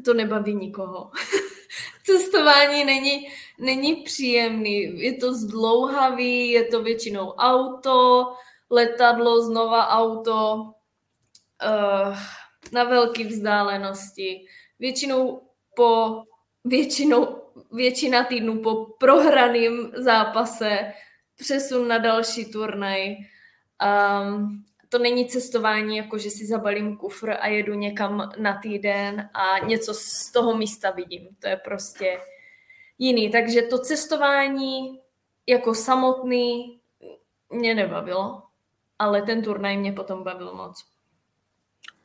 To 0.05 0.13
nebaví 0.13 0.55
nikoho. 0.55 1.11
Cestování 2.05 2.83
není, 2.83 3.27
není 3.59 3.95
příjemný. 3.95 5.01
Je 5.03 5.13
to 5.13 5.33
zdlouhavý, 5.33 6.49
je 6.49 6.63
to 6.63 6.83
většinou 6.83 7.29
auto, 7.31 8.25
letadlo, 8.71 9.41
znova 9.41 9.87
auto, 9.87 10.55
uh, 11.63 12.17
na 12.71 12.83
velké 12.83 13.23
vzdálenosti. 13.23 14.45
Většinou 14.79 15.41
po 15.75 16.21
většinou, 16.65 17.41
většina 17.71 18.23
týdnů 18.23 18.61
po 18.61 18.85
prohraném 18.85 19.91
zápase 19.95 20.93
přesun 21.35 21.87
na 21.87 21.97
další 21.97 22.51
turnaj. 22.51 23.15
Um, 23.15 24.63
to 24.89 24.99
není 24.99 25.27
cestování, 25.27 25.97
jako 25.97 26.17
že 26.17 26.29
si 26.29 26.45
zabalím 26.45 26.97
kufr 26.97 27.29
a 27.39 27.47
jedu 27.47 27.73
někam 27.73 28.31
na 28.37 28.59
týden 28.59 29.29
a 29.33 29.59
něco 29.59 29.93
z 29.93 30.31
toho 30.31 30.57
místa 30.57 30.91
vidím. 30.91 31.27
To 31.39 31.47
je 31.47 31.57
prostě 31.57 32.19
jiný. 32.97 33.31
Takže 33.31 33.61
to 33.61 33.79
cestování 33.79 35.01
jako 35.47 35.75
samotný 35.75 36.79
mě 37.49 37.75
nebavilo, 37.75 38.43
ale 39.01 39.21
ten 39.21 39.41
turnaj 39.41 39.77
mě 39.77 39.91
potom 39.91 40.23
bavil 40.23 40.53
moc. 40.53 40.85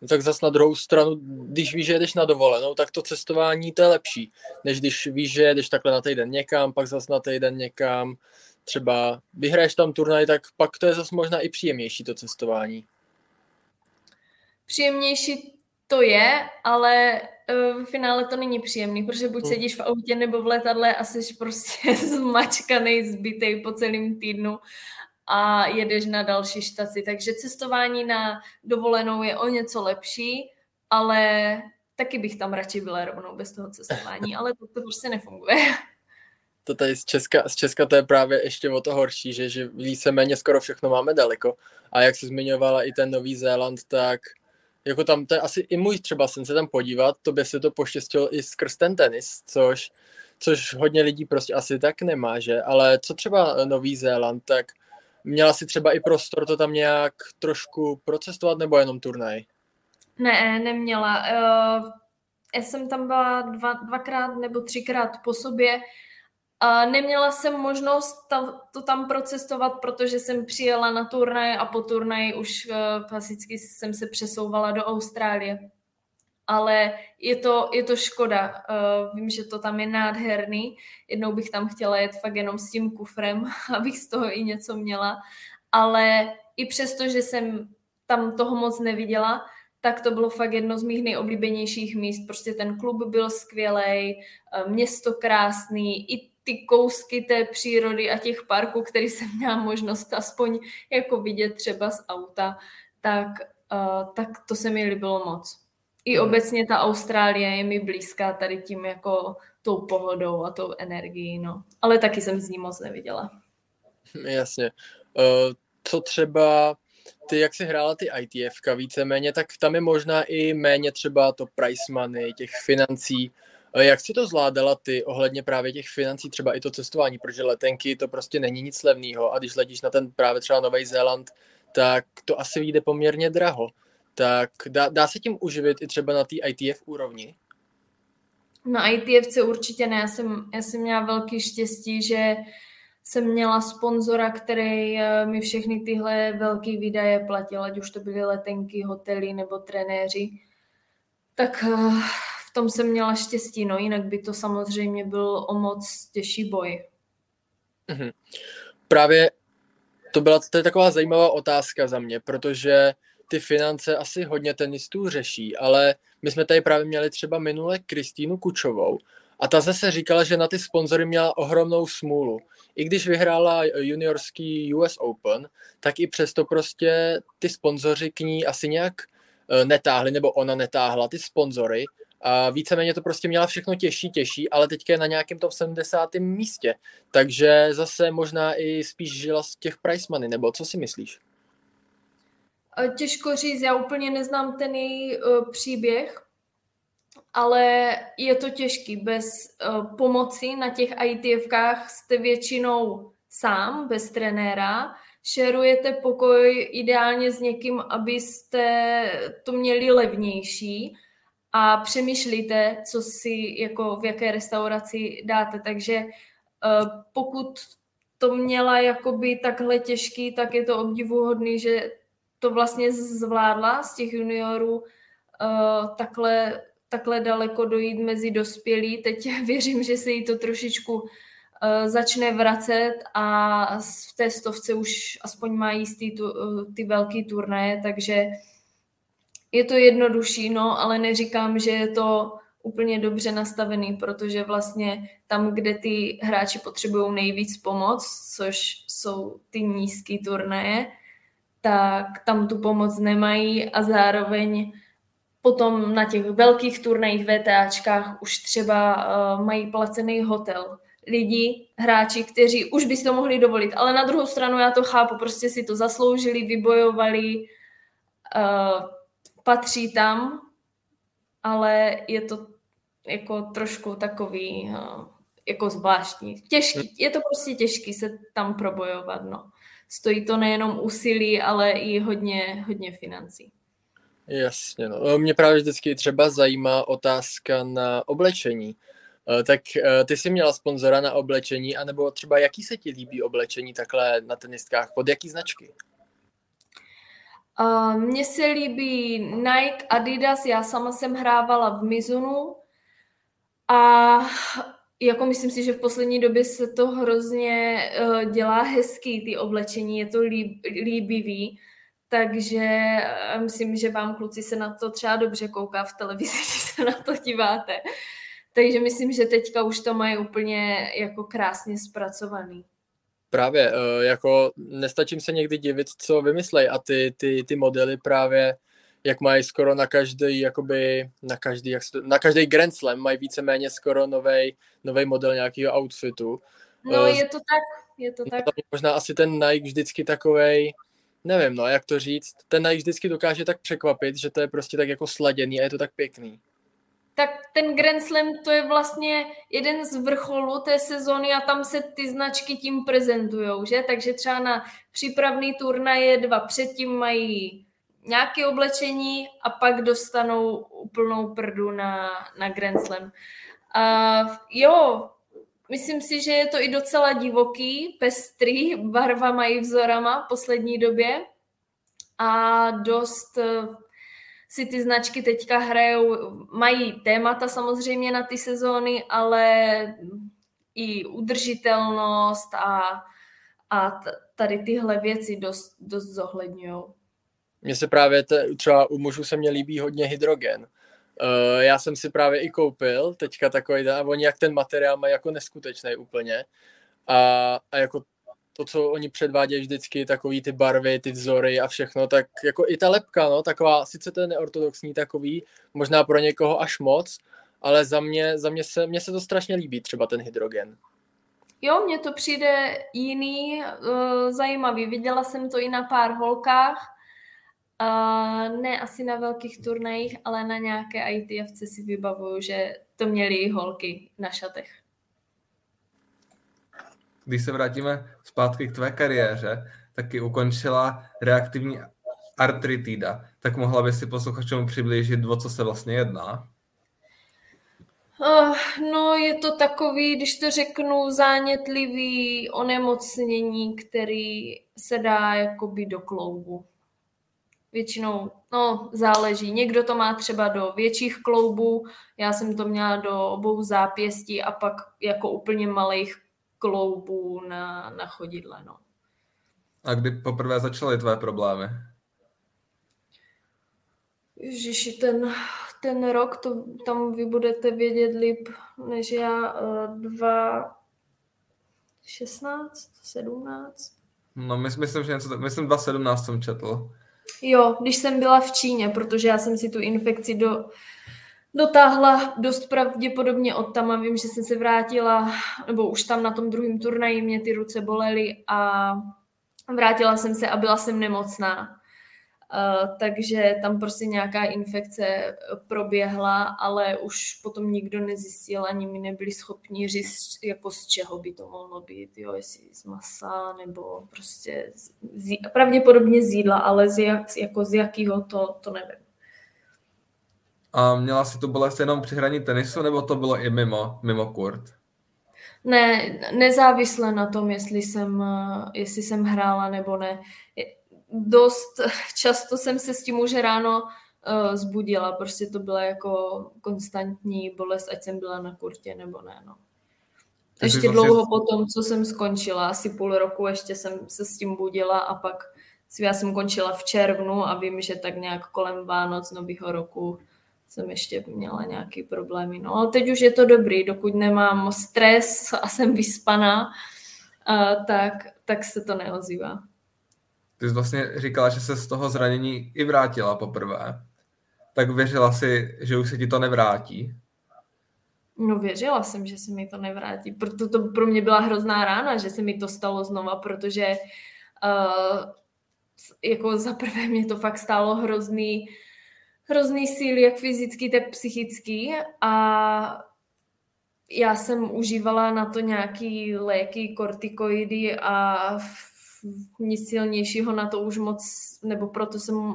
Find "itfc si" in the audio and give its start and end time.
421.10-421.82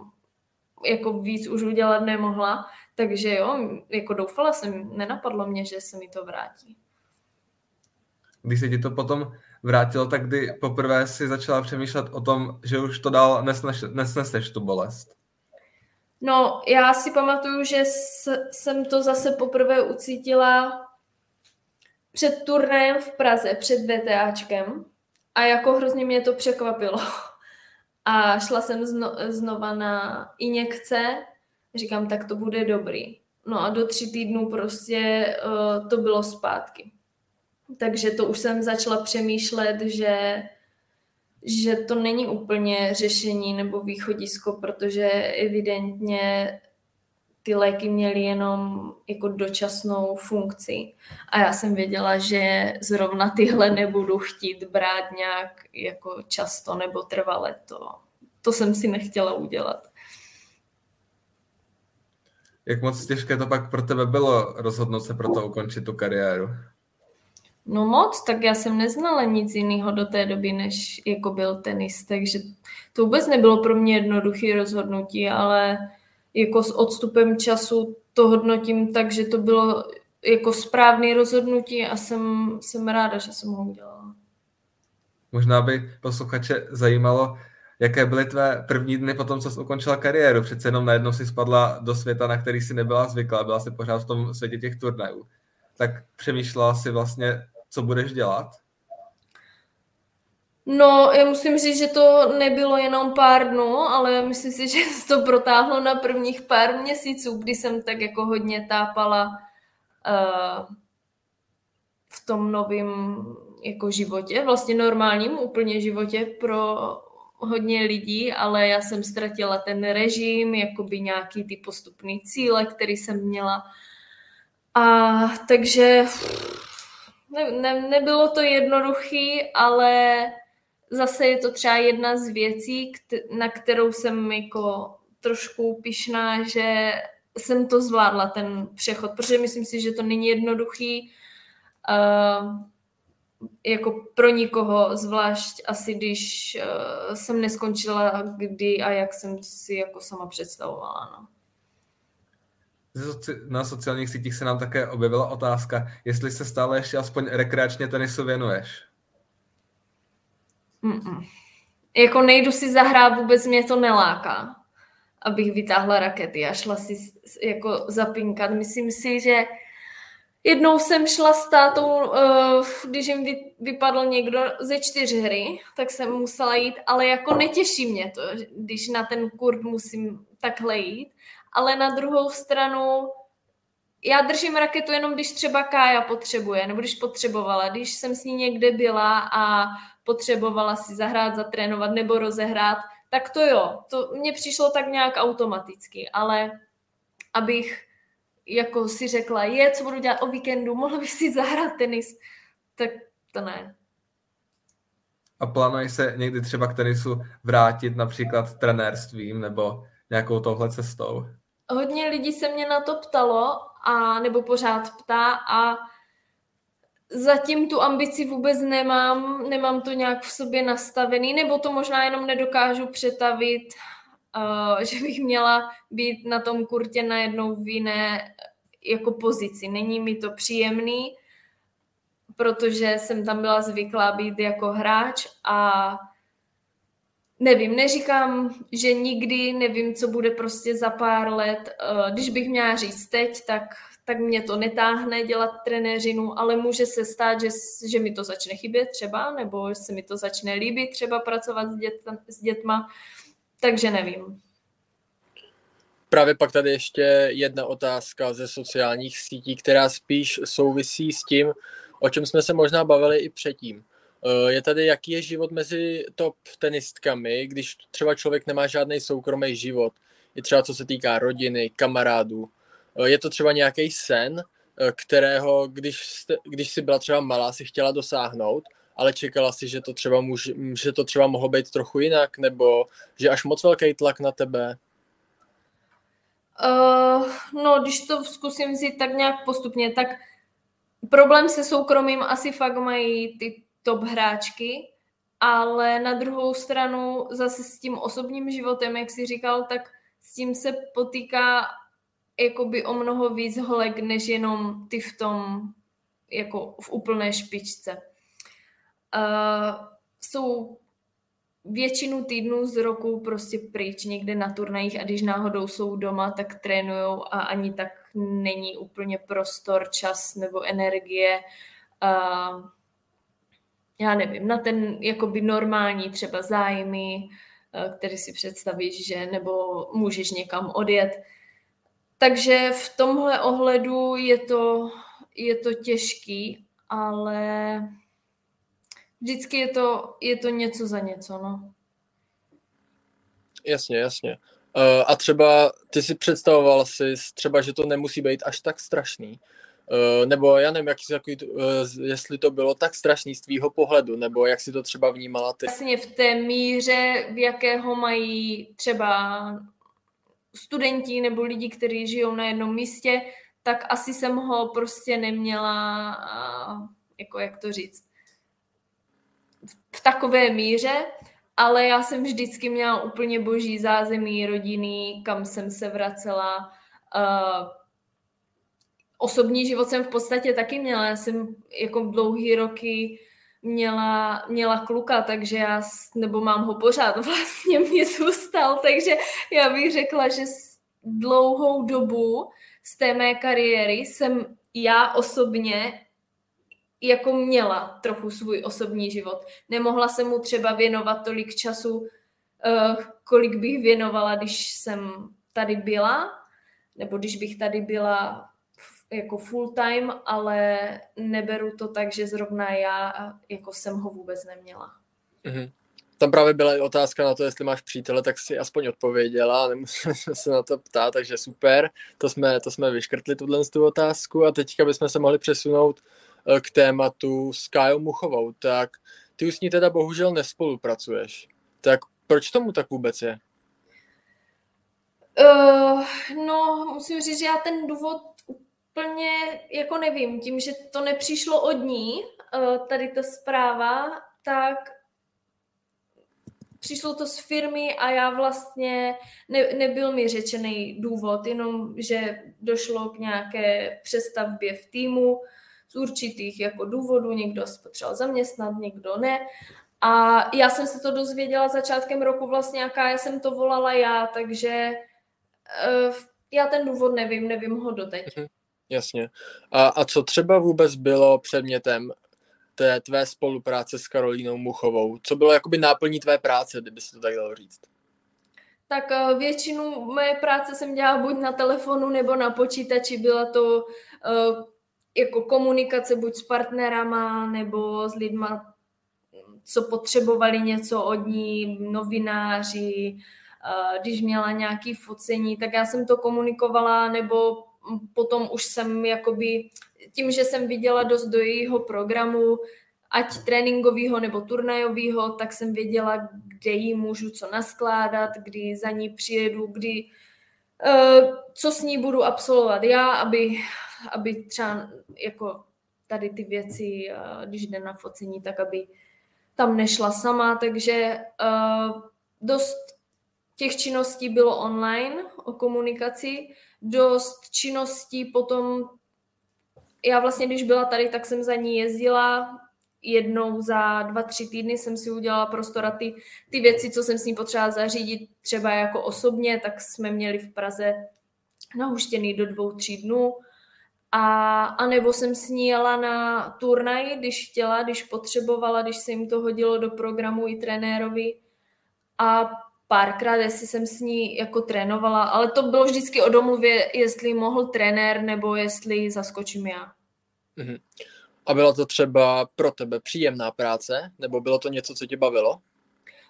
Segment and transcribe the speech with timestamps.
[0.86, 2.66] jako víc už udělat nemohla.
[2.96, 6.78] Takže jo, jako doufala jsem, nenapadlo mě, že se mi to vrátí.
[8.44, 9.32] Když se ti to potom
[9.64, 14.50] vrátilo, tak kdy poprvé si začala přemýšlet o tom, že už to dál nesneš, nesneseš
[14.52, 15.16] tu bolest?
[16.22, 17.84] No, já si pamatuju, že
[18.52, 20.82] jsem to zase poprvé ucítila
[22.12, 24.86] před turnajem v Praze, před VTAčkem,
[25.36, 27.00] a jako hrozně mě to překvapilo.
[28.06, 31.26] A šla jsem zno, znova na injekce,
[31.76, 33.20] říkám, tak to bude dobrý.
[33.46, 36.92] No a do tří týdnů prostě uh, to bylo zpátky.
[37.78, 40.44] Takže to už jsem začala přemýšlet, že
[41.44, 46.62] že to není úplně řešení nebo východisko, protože evidentně
[47.44, 50.94] ty léky měly jenom jako dočasnou funkci.
[51.30, 57.56] A já jsem věděla, že zrovna tyhle nebudu chtít brát nějak jako často nebo trvale.
[57.68, 57.90] To,
[58.42, 59.88] to jsem si nechtěla udělat.
[62.66, 66.50] Jak moc těžké to pak pro tebe bylo rozhodnout se pro to ukončit tu kariéru?
[67.66, 72.06] No moc, tak já jsem neznala nic jiného do té doby, než jako byl tenis,
[72.06, 72.40] takže
[72.94, 75.78] to vůbec nebylo pro mě jednoduché rozhodnutí, ale
[76.34, 79.84] jako s odstupem času to hodnotím tak, že to bylo
[80.26, 84.16] jako správné rozhodnutí a jsem, jsem ráda, že jsem ho udělala.
[85.32, 87.38] Možná by posluchače zajímalo,
[87.80, 90.42] jaké byly tvé první dny po tom, co jsi ukončila kariéru.
[90.42, 93.98] Přece jenom najednou si spadla do světa, na který si nebyla zvyklá, byla si pořád
[93.98, 95.26] v tom světě těch turnajů.
[95.78, 98.61] Tak přemýšlela si vlastně, co budeš dělat?
[100.66, 105.08] No, já musím říct, že to nebylo jenom pár dnů, ale myslím si, že se
[105.08, 110.76] to protáhlo na prvních pár měsíců, kdy jsem tak jako hodně tápala uh,
[112.10, 113.24] v tom novém
[113.64, 116.78] jako životě, vlastně normálním úplně životě pro
[117.38, 123.28] hodně lidí, ale já jsem ztratila ten režim, jakoby nějaký ty postupný cíle, který jsem
[123.28, 123.64] měla.
[124.74, 126.06] A takže
[127.30, 130.24] ne, ne, nebylo to jednoduchý, ale
[130.92, 132.92] zase je to třeba jedna z věcí,
[133.38, 136.92] na kterou jsem jako trošku pišná, že
[137.38, 141.12] jsem to zvládla, ten přechod, protože myslím si, že to není jednoduchý
[141.90, 142.62] uh,
[143.66, 150.02] jako pro nikoho, zvlášť asi když uh, jsem neskončila kdy a jak jsem si jako
[150.02, 151.10] sama představovala.
[151.20, 151.28] No.
[153.48, 158.24] Na sociálních sítích se nám také objevila otázka, jestli se stále ještě aspoň rekreačně tenisu
[158.24, 158.91] věnuješ.
[160.84, 161.26] Mm-mm.
[161.98, 164.56] Jako nejdu si zahrát, vůbec mě to neláká,
[165.22, 166.98] abych vytáhla rakety a šla si
[167.44, 168.52] jako zapinkat.
[168.52, 169.46] Myslím si, že
[170.44, 173.26] jednou jsem šla s tátou, uh, když jim
[173.60, 178.22] vypadl někdo ze čtyř hry, tak jsem musela jít, ale jako netěší mě to,
[178.58, 181.12] když na ten kurd musím takhle jít.
[181.54, 183.10] Ale na druhou stranu
[184.04, 188.36] já držím raketu jenom, když třeba Kája potřebuje, nebo když potřebovala, když jsem s ní
[188.36, 189.66] někde byla a
[190.04, 192.78] potřebovala si zahrát, zatrénovat nebo rozehrát,
[193.10, 196.52] tak to jo, to mně přišlo tak nějak automaticky, ale
[197.34, 197.86] abych
[198.46, 202.18] jako si řekla, je, co budu dělat o víkendu, mohla bych si zahrát tenis,
[202.76, 202.90] tak
[203.32, 203.76] to ne.
[205.40, 211.26] A plánuješ se někdy třeba k tenisu vrátit například trenérstvím nebo nějakou touhle cestou?
[211.72, 215.78] Hodně lidí se mě na to ptalo, a nebo pořád ptá a
[217.12, 222.28] zatím tu ambici vůbec nemám, nemám to nějak v sobě nastavený, nebo to možná jenom
[222.28, 223.64] nedokážu přetavit,
[224.36, 228.36] uh, že bych měla být na tom kurtě najednou v jiné
[228.86, 229.68] jako pozici.
[229.68, 231.16] Není mi to příjemný,
[232.36, 235.98] protože jsem tam byla zvyklá být jako hráč a
[237.42, 241.70] nevím, neříkám, že nikdy, nevím, co bude prostě za pár let.
[242.14, 243.64] Když bych měla říct teď, tak
[244.06, 247.48] tak mě to netáhne dělat trenéřinu, ale může se stát, že,
[247.90, 251.76] že mi to začne chybět třeba, nebo se mi to začne líbit třeba pracovat s,
[251.76, 251.94] dět,
[252.28, 252.88] s dětma,
[253.60, 254.42] takže nevím.
[256.10, 257.02] Právě pak tady ještě
[257.32, 261.54] jedna otázka ze sociálních sítí, která spíš souvisí s tím,
[262.00, 263.84] o čem jsme se možná bavili i předtím.
[264.26, 269.56] Eh, je tady, jaký je život mezi top tenistkami, když třeba člověk nemá žádný soukromý
[269.56, 269.94] život,
[270.36, 272.50] i třeba co se týká rodiny, kamarádů.
[273.00, 274.44] Eh, je to třeba nějaký sen,
[274.80, 278.64] eh, kterého, když, jste, když jsi byla třeba malá, si chtěla dosáhnout,
[278.96, 282.86] ale čekala si, že to třeba, můž, že to třeba mohlo být trochu jinak, nebo
[283.20, 284.78] že až moc velký tlak na tebe?
[286.66, 287.28] Uh,
[287.64, 290.08] no, když to zkusím vzít tak nějak postupně, tak
[291.10, 294.88] problém se soukromím asi fakt mají ty top hráčky,
[295.40, 299.92] ale na druhou stranu zase s tím osobním životem, jak jsi říkal, tak
[300.22, 301.68] s tím se potýká
[302.40, 305.62] jakoby o mnoho víc holek, než jenom ty v tom,
[306.32, 308.02] jako v úplné špičce.
[309.16, 309.86] Uh,
[310.22, 310.78] jsou
[311.66, 316.60] většinu týdnů z roku prostě pryč někde na turnajích a když náhodou jsou doma, tak
[316.60, 321.40] trénujou a ani tak není úplně prostor, čas nebo energie.
[322.04, 322.70] Uh,
[324.02, 329.52] já nevím, na ten jakoby normální třeba zájmy, uh, který si představíš, že nebo
[329.94, 331.12] můžeš někam odjet,
[332.18, 334.92] takže v tomhle ohledu je to,
[335.36, 337.82] je to těžký, ale
[339.22, 341.74] vždycky je to, je to něco za něco, no.
[343.66, 344.38] Jasně, jasně.
[344.76, 349.40] Uh, a třeba ty si představoval si třeba, že to nemusí být až tak strašný.
[349.92, 351.14] Uh, nebo já nevím, jak jsi,
[351.48, 351.62] uh,
[352.02, 355.66] jestli to bylo tak strašný z tvýho pohledu, nebo jak si to třeba vnímala ty.
[355.66, 359.42] Vlastně v té míře, v jakého mají třeba
[360.56, 363.22] studenti nebo lidi, kteří žijou na jednom místě,
[363.64, 366.18] tak asi jsem ho prostě neměla,
[367.20, 368.04] jako jak to říct,
[369.96, 371.06] v takové míře,
[371.58, 376.72] ale já jsem vždycky měla úplně boží zázemí rodiny, kam jsem se vracela.
[379.22, 381.06] Osobní život jsem v podstatě taky měla.
[381.06, 383.20] Já jsem jako dlouhý roky
[383.62, 385.82] měla, měla kluka, takže já,
[386.16, 389.12] nebo mám ho pořád, vlastně mě zůstal, takže
[389.52, 390.42] já bych řekla, že
[391.04, 392.50] dlouhou dobu
[392.84, 396.08] z té mé kariéry jsem já osobně
[397.02, 399.46] jako měla trochu svůj osobní život.
[399.70, 402.08] Nemohla jsem mu třeba věnovat tolik času, uh,
[403.24, 406.32] kolik bych věnovala, když jsem tady byla,
[406.96, 408.51] nebo když bych tady byla
[409.12, 410.80] jako full time, ale
[411.16, 413.14] neberu to tak, že zrovna já
[413.50, 414.92] jako jsem ho vůbec neměla.
[415.46, 415.72] Mm-hmm.
[416.18, 420.14] Tam právě byla i otázka na to, jestli máš přítele, tak si aspoň odpověděla, nemusíme
[420.34, 421.90] se na to ptát, takže super.
[422.18, 426.00] To jsme, to jsme vyškrtli tuhle tu otázku a teďka bychom se mohli přesunout
[426.48, 428.90] Eh, k tématu s Kájou Muchovou, tak
[429.36, 431.48] ty už s ní teda bohužel nespolupracuješ.
[431.82, 433.38] Tak proč tomu tak vůbec je?
[435.40, 436.04] Uh,
[436.46, 438.22] no, musím říct, že já ten důvod
[438.92, 440.40] úplně jako nevím.
[440.40, 444.78] Tím, že to nepřišlo od ní, uh, tady ta zpráva, tak
[446.80, 449.16] přišlo to z firmy a já vlastně,
[449.50, 455.42] ne, nebyl mi řečený důvod, jenom, že došlo k nějaké přestavbě v týmu,
[455.88, 459.40] z určitých jako důvodů, někdo se potřeboval zaměstnat, někdo ne.
[460.02, 464.28] A já jsem se to dozvěděla začátkem roku vlastně, jaká já jsem to volala já,
[464.28, 464.92] takže
[466.08, 466.16] uh,
[466.52, 468.38] já ten důvod nevím, nevím ho doteď.
[468.38, 468.48] Mhm,
[468.92, 469.30] jasně.
[469.72, 472.12] A, a co třeba vůbec bylo předmětem
[472.76, 475.18] té tvé spolupráce s Karolínou Muchovou?
[475.24, 477.80] Co bylo jakoby náplní tvé práce, kdyby se to tak dalo říct?
[478.88, 483.18] Tak uh, většinu mé práce jsem dělala buď na telefonu nebo na počítači.
[483.18, 484.64] Byla to uh,
[485.18, 488.74] jako komunikace buď s partnerama nebo s lidma,
[489.64, 493.18] co potřebovali něco od ní, novináři,
[494.02, 497.64] když měla nějaké focení, tak já jsem to komunikovala, nebo
[498.14, 499.70] potom už jsem jakoby,
[500.14, 502.58] tím, že jsem viděla dost do jejího programu,
[503.12, 509.10] ať tréninkového nebo turnajového, tak jsem věděla, kde jí můžu co naskládat, kdy za ní
[509.10, 510.06] přijedu, kdy
[510.86, 513.58] uh, co s ní budu absolvovat já, aby
[514.12, 515.64] aby třeba jako
[516.08, 517.12] tady ty věci,
[517.46, 518.88] když jde na focení, tak aby
[519.56, 522.02] tam nešla sama, takže uh,
[522.42, 522.78] dost
[523.56, 525.16] těch činností bylo online
[525.46, 526.48] o komunikaci,
[526.82, 528.84] dost činností potom,
[530.06, 532.60] já vlastně, když byla tady, tak jsem za ní jezdila,
[533.02, 536.16] jednou za dva, tři týdny jsem si udělala prostor a ty,
[536.50, 540.54] ty věci, co jsem s ní potřebovala zařídit třeba jako osobně, tak jsme měli v
[540.54, 540.94] Praze
[541.78, 543.34] nahuštěný do dvou, tří dnů
[544.12, 549.12] a, a nebo jsem s ní jela na turnaj, když chtěla, když potřebovala, když se
[549.12, 551.38] jim to hodilo do programu i trenérovi.
[552.18, 552.52] A
[552.92, 557.68] párkrát, jestli jsem s ní jako trénovala, ale to bylo vždycky o domluvě, jestli mohl
[557.68, 559.92] trenér nebo jestli zaskočím já.
[560.56, 560.76] Mhm.
[561.46, 565.60] A byla to třeba pro tebe příjemná práce, nebo bylo to něco, co tě bavilo?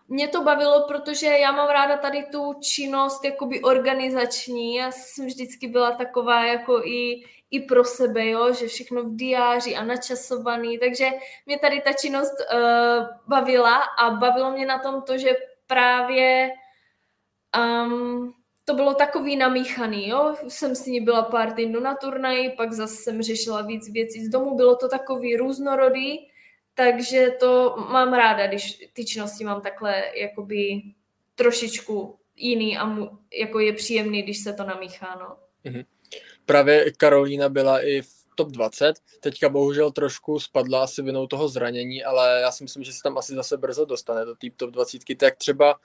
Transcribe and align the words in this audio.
Mě 0.08 0.28
to 0.28 0.44
bavilo, 0.44 0.86
protože 0.88 1.28
já 1.28 1.52
mám 1.52 1.70
ráda 1.70 1.98
tady 1.98 2.24
tu 2.32 2.54
činnost 2.62 3.26
jakoby 3.26 3.62
organizační. 3.62 4.76
Já 4.76 4.92
jsem 4.92 5.26
vždycky 5.26 5.68
byla 5.68 5.92
taková 5.92 6.46
jako 6.46 6.82
i, 6.86 7.24
i 7.52 7.60
pro 7.60 7.84
sebe, 7.84 8.28
jo, 8.28 8.54
že 8.54 8.68
všechno 8.68 9.04
v 9.04 9.16
diáři 9.16 9.76
a 9.76 9.84
načasovaný, 9.84 10.80
takže 10.80 11.10
mě 11.46 11.60
tady 11.60 11.82
ta 11.82 11.94
činnost 11.94 12.34
uh, 12.54 13.08
bavila 13.28 13.76
a 13.76 14.10
bavilo 14.10 14.52
mě 14.52 14.66
na 14.66 14.80
tom 14.80 15.02
to, 15.02 15.18
že 15.18 15.36
právě 15.72 16.50
um, 17.58 18.34
to 18.66 18.74
bylo 18.74 18.94
takový 18.94 19.36
namíchaný, 19.36 20.10
jo, 20.10 20.36
jsem 20.48 20.76
s 20.76 20.86
ní 20.86 21.02
byla 21.02 21.22
pár 21.22 21.52
týdnů 21.52 21.80
na 21.80 21.96
turnaji, 21.96 22.50
pak 22.50 22.74
zase 22.74 22.96
jsem 22.96 23.22
řešila 23.22 23.62
víc 23.62 23.92
věcí 23.92 24.26
z 24.26 24.30
domu, 24.30 24.56
bylo 24.56 24.76
to 24.76 24.90
takový 24.90 25.36
různorodý, 25.36 26.18
takže 26.74 27.32
to 27.40 27.76
mám 27.92 28.14
ráda, 28.14 28.48
když 28.48 28.90
ty 28.94 29.06
činnosti 29.06 29.44
mám 29.44 29.62
takhle 29.62 30.04
jakoby 30.16 30.82
trošičku 31.36 32.20
jiný 32.36 32.78
a 32.78 32.86
mu, 32.86 33.10
jako 33.40 33.60
je 33.60 33.74
příjemný, 33.74 34.22
když 34.22 34.44
se 34.44 34.54
to 34.54 34.64
namíchá, 34.64 35.18
no. 35.20 35.38
Mm-hmm. 35.72 35.86
Právě 36.46 36.92
Karolína 36.92 37.50
byla 37.50 37.80
i 37.80 38.02
v 38.02 38.21
top 38.44 38.52
20, 38.52 38.94
teďka 39.20 39.50
bohužel 39.50 39.92
trošku 39.92 40.40
spadla 40.40 40.84
asi 40.84 41.02
vinou 41.02 41.28
toho 41.28 41.48
zranění, 41.48 42.04
ale 42.04 42.42
já 42.42 42.52
si 42.52 42.64
myslím, 42.64 42.84
že 42.84 42.94
se 42.94 43.00
tam 43.04 43.18
asi 43.18 43.36
zase 43.36 43.58
brzo 43.58 43.86
dostane 43.86 44.26
do 44.26 44.36
tý 44.36 44.52
top 44.52 44.70
20, 44.70 45.02
tak 45.18 45.36
třeba 45.36 45.80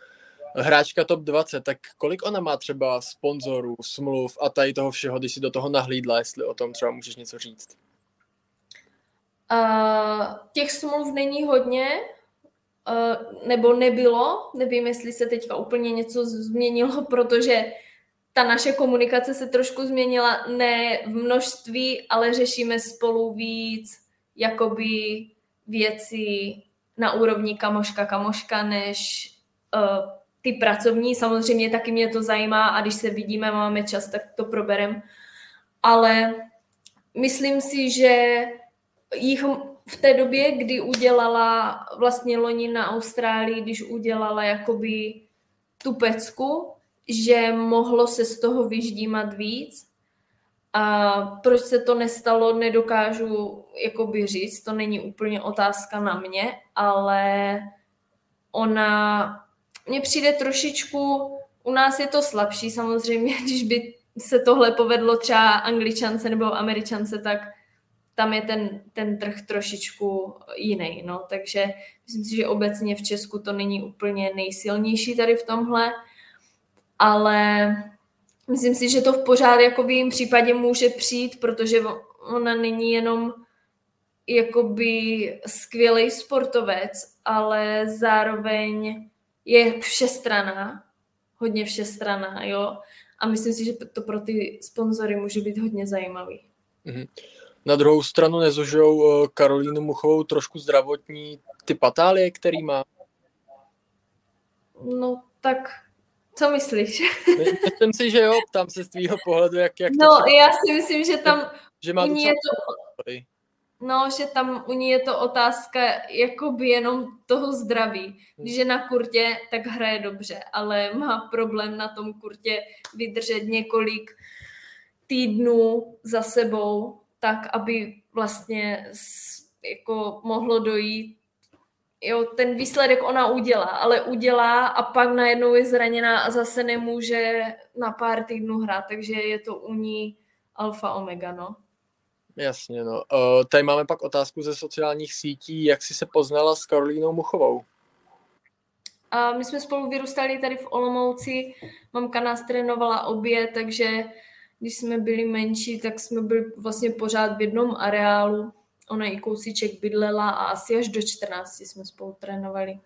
hráčka 0.56 1.04
top 1.04 1.20
20, 1.20 1.64
tak 1.64 1.78
kolik 1.98 2.26
ona 2.26 2.40
má 2.40 2.56
třeba 2.56 3.00
sponzorů, 3.00 3.76
smluv 3.82 4.38
a 4.40 4.48
tady 4.48 4.72
toho 4.72 4.90
všeho, 4.90 5.18
když 5.18 5.34
si 5.34 5.40
do 5.40 5.50
toho 5.50 5.68
nahlídla, 5.68 6.18
jestli 6.18 6.44
o 6.44 6.54
tom 6.54 6.72
třeba 6.72 6.90
můžeš 6.90 7.16
něco 7.16 7.38
říct? 7.38 7.68
Uh, 9.52 10.24
těch 10.52 10.72
smluv 10.72 11.12
není 11.12 11.44
hodně, 11.44 11.88
uh, 12.88 13.48
nebo 13.48 13.72
nebylo, 13.72 14.50
nevím, 14.54 14.86
jestli 14.86 15.12
se 15.12 15.26
teďka 15.26 15.56
úplně 15.56 15.92
něco 15.92 16.24
změnilo, 16.24 17.04
protože 17.04 17.64
ta 18.36 18.44
naše 18.44 18.72
komunikace 18.72 19.34
se 19.34 19.46
trošku 19.46 19.86
změnila, 19.86 20.46
ne 20.56 20.98
v 21.06 21.14
množství, 21.14 22.08
ale 22.08 22.34
řešíme 22.34 22.80
spolu 22.80 23.32
víc 23.32 23.98
jakoby 24.36 25.26
věci 25.66 26.54
na 26.96 27.12
úrovni 27.12 27.56
kamoška 27.56 28.06
kamoška, 28.06 28.62
než 28.62 29.30
uh, 29.74 30.10
ty 30.42 30.52
pracovní. 30.52 31.14
Samozřejmě 31.14 31.70
taky 31.70 31.92
mě 31.92 32.08
to 32.08 32.22
zajímá 32.22 32.66
a 32.66 32.80
když 32.80 32.94
se 32.94 33.10
vidíme, 33.10 33.52
máme 33.52 33.82
čas, 33.82 34.10
tak 34.10 34.22
to 34.36 34.44
proberem. 34.44 35.02
Ale 35.82 36.34
myslím 37.14 37.60
si, 37.60 37.90
že 37.90 38.44
jich 39.14 39.44
v 39.88 39.96
té 40.00 40.14
době, 40.14 40.52
kdy 40.52 40.80
udělala 40.80 41.80
vlastně 41.98 42.38
loni 42.38 42.68
na 42.68 42.90
Austrálii, 42.90 43.60
když 43.60 43.82
udělala 43.82 44.44
jakoby 44.44 45.20
tu 45.82 45.94
pecku, 45.94 46.75
že 47.08 47.52
mohlo 47.52 48.06
se 48.06 48.24
z 48.24 48.40
toho 48.40 48.68
vyždímat 48.68 49.34
víc. 49.34 49.86
A 50.72 51.20
proč 51.42 51.60
se 51.60 51.78
to 51.78 51.94
nestalo, 51.94 52.58
nedokážu 52.58 53.64
jakoby 53.84 54.26
říct, 54.26 54.62
to 54.62 54.72
není 54.72 55.00
úplně 55.00 55.42
otázka 55.42 56.00
na 56.00 56.20
mě, 56.20 56.52
ale 56.74 57.60
ona, 58.52 59.40
mně 59.88 60.00
přijde 60.00 60.32
trošičku, 60.32 61.30
u 61.62 61.72
nás 61.72 61.98
je 62.00 62.06
to 62.06 62.22
slabší 62.22 62.70
samozřejmě, 62.70 63.34
když 63.42 63.62
by 63.62 63.94
se 64.18 64.38
tohle 64.38 64.70
povedlo 64.70 65.16
třeba 65.16 65.50
angličance 65.50 66.28
nebo 66.28 66.44
američance, 66.44 67.18
tak 67.18 67.38
tam 68.14 68.32
je 68.32 68.42
ten, 68.42 68.80
ten 68.92 69.18
trh 69.18 69.42
trošičku 69.42 70.34
jiný. 70.56 71.02
No. 71.06 71.22
Takže 71.28 71.66
myslím 72.06 72.24
si, 72.24 72.36
že 72.36 72.46
obecně 72.46 72.94
v 72.94 73.02
Česku 73.02 73.38
to 73.38 73.52
není 73.52 73.82
úplně 73.82 74.30
nejsilnější 74.34 75.16
tady 75.16 75.36
v 75.36 75.46
tomhle, 75.46 75.92
ale 76.98 77.68
myslím 78.50 78.74
si, 78.74 78.88
že 78.88 79.00
to 79.00 79.12
v 79.12 79.24
pořád 79.24 79.60
jako 79.60 79.82
v 79.82 79.90
jejím 79.90 80.08
případě 80.08 80.54
může 80.54 80.88
přijít, 80.88 81.40
protože 81.40 81.80
ona 82.20 82.54
není 82.54 82.92
jenom 82.92 83.34
jakoby 84.26 85.40
skvělý 85.46 86.10
sportovec, 86.10 86.92
ale 87.24 87.88
zároveň 87.88 89.08
je 89.44 89.80
všestraná, 89.80 90.84
hodně 91.36 91.64
všestraná, 91.64 92.44
jo. 92.44 92.76
A 93.18 93.26
myslím 93.28 93.52
si, 93.52 93.64
že 93.64 93.72
to 93.72 94.02
pro 94.02 94.20
ty 94.20 94.58
sponzory 94.62 95.16
může 95.16 95.40
být 95.40 95.58
hodně 95.58 95.86
zajímavý. 95.86 96.40
Mm-hmm. 96.86 97.08
Na 97.64 97.76
druhou 97.76 98.02
stranu 98.02 98.38
nezužijou 98.38 99.24
eh, 99.24 99.28
Karolínu 99.34 99.80
Muchovou 99.80 100.24
trošku 100.24 100.58
zdravotní 100.58 101.40
ty 101.64 101.74
patálie, 101.74 102.30
který 102.30 102.62
má? 102.62 102.84
No 104.84 105.22
tak 105.40 105.68
co 106.38 106.50
myslíš? 106.50 107.02
Myslím 107.64 107.92
si, 107.92 108.10
že 108.10 108.20
jo, 108.20 108.32
ptám 108.50 108.70
se 108.70 108.84
z 108.84 108.88
tvýho 108.88 109.16
pohledu, 109.24 109.58
jak, 109.58 109.80
jak 109.80 109.92
No, 109.92 110.22
to 110.22 110.30
já 110.30 110.52
si 110.52 110.72
myslím, 110.72 111.04
že 111.04 111.16
tam 111.16 111.50
že 111.84 111.92
má 111.92 112.04
u 112.04 112.08
ní 112.08 112.22
je 112.22 112.32
to, 112.32 112.72
No, 113.80 114.08
že 114.18 114.26
tam 114.26 114.64
u 114.68 114.72
ní 114.72 114.90
je 114.90 115.00
to 115.00 115.20
otázka 115.20 115.80
jakoby 116.10 116.68
jenom 116.68 117.06
toho 117.26 117.52
zdraví. 117.52 118.18
Když 118.36 118.56
je 118.56 118.64
na 118.64 118.88
kurtě, 118.88 119.36
tak 119.50 119.66
hraje 119.66 119.98
dobře, 119.98 120.44
ale 120.52 120.94
má 120.94 121.28
problém 121.30 121.76
na 121.76 121.88
tom 121.88 122.14
kurtě 122.20 122.62
vydržet 122.94 123.40
několik 123.40 124.10
týdnů 125.06 125.96
za 126.02 126.22
sebou 126.22 127.00
tak, 127.20 127.38
aby 127.52 127.94
vlastně 128.12 128.90
jako 129.64 130.20
mohlo 130.24 130.58
dojít 130.58 131.18
jo, 132.00 132.24
ten 132.24 132.56
výsledek 132.56 133.02
ona 133.02 133.26
udělá, 133.26 133.64
ale 133.64 134.02
udělá 134.02 134.66
a 134.66 134.82
pak 134.82 135.12
najednou 135.12 135.54
je 135.54 135.66
zraněná 135.66 136.20
a 136.20 136.30
zase 136.30 136.64
nemůže 136.64 137.42
na 137.76 137.92
pár 137.92 138.24
týdnů 138.24 138.58
hrát, 138.58 138.84
takže 138.88 139.12
je 139.12 139.38
to 139.38 139.56
u 139.56 139.74
ní 139.74 140.16
alfa 140.56 140.92
omega, 140.92 141.32
no. 141.32 141.56
Jasně, 142.36 142.84
no. 142.84 142.92
Uh, 142.92 143.44
tady 143.48 143.62
máme 143.62 143.84
pak 143.84 144.02
otázku 144.02 144.42
ze 144.42 144.54
sociálních 144.54 145.14
sítí, 145.14 145.64
jak 145.64 145.82
jsi 145.82 145.94
se 145.94 146.06
poznala 146.06 146.56
s 146.56 146.66
Karolínou 146.66 147.12
Muchovou? 147.12 147.62
A 149.10 149.32
my 149.32 149.44
jsme 149.44 149.60
spolu 149.60 149.88
vyrůstali 149.88 150.38
tady 150.38 150.56
v 150.56 150.66
Olomouci, 150.70 151.54
mamka 151.92 152.20
nás 152.20 152.46
trénovala 152.46 153.06
obě, 153.06 153.46
takže 153.46 154.04
když 154.58 154.76
jsme 154.76 154.98
byli 154.98 155.24
menší, 155.24 155.80
tak 155.80 156.00
jsme 156.00 156.20
byli 156.22 156.44
vlastně 156.56 156.90
pořád 156.90 157.36
v 157.36 157.40
jednom 157.40 157.76
areálu. 157.78 158.52
Ona 158.90 159.06
i 159.06 159.20
kousíček 159.20 159.80
bydlela 159.80 160.30
a 160.30 160.44
asi 160.44 160.76
až 160.76 160.88
do 160.88 161.02
14 161.02 161.60
jsme 161.60 161.84
spolu 161.84 162.16
trénovali. 162.20 162.80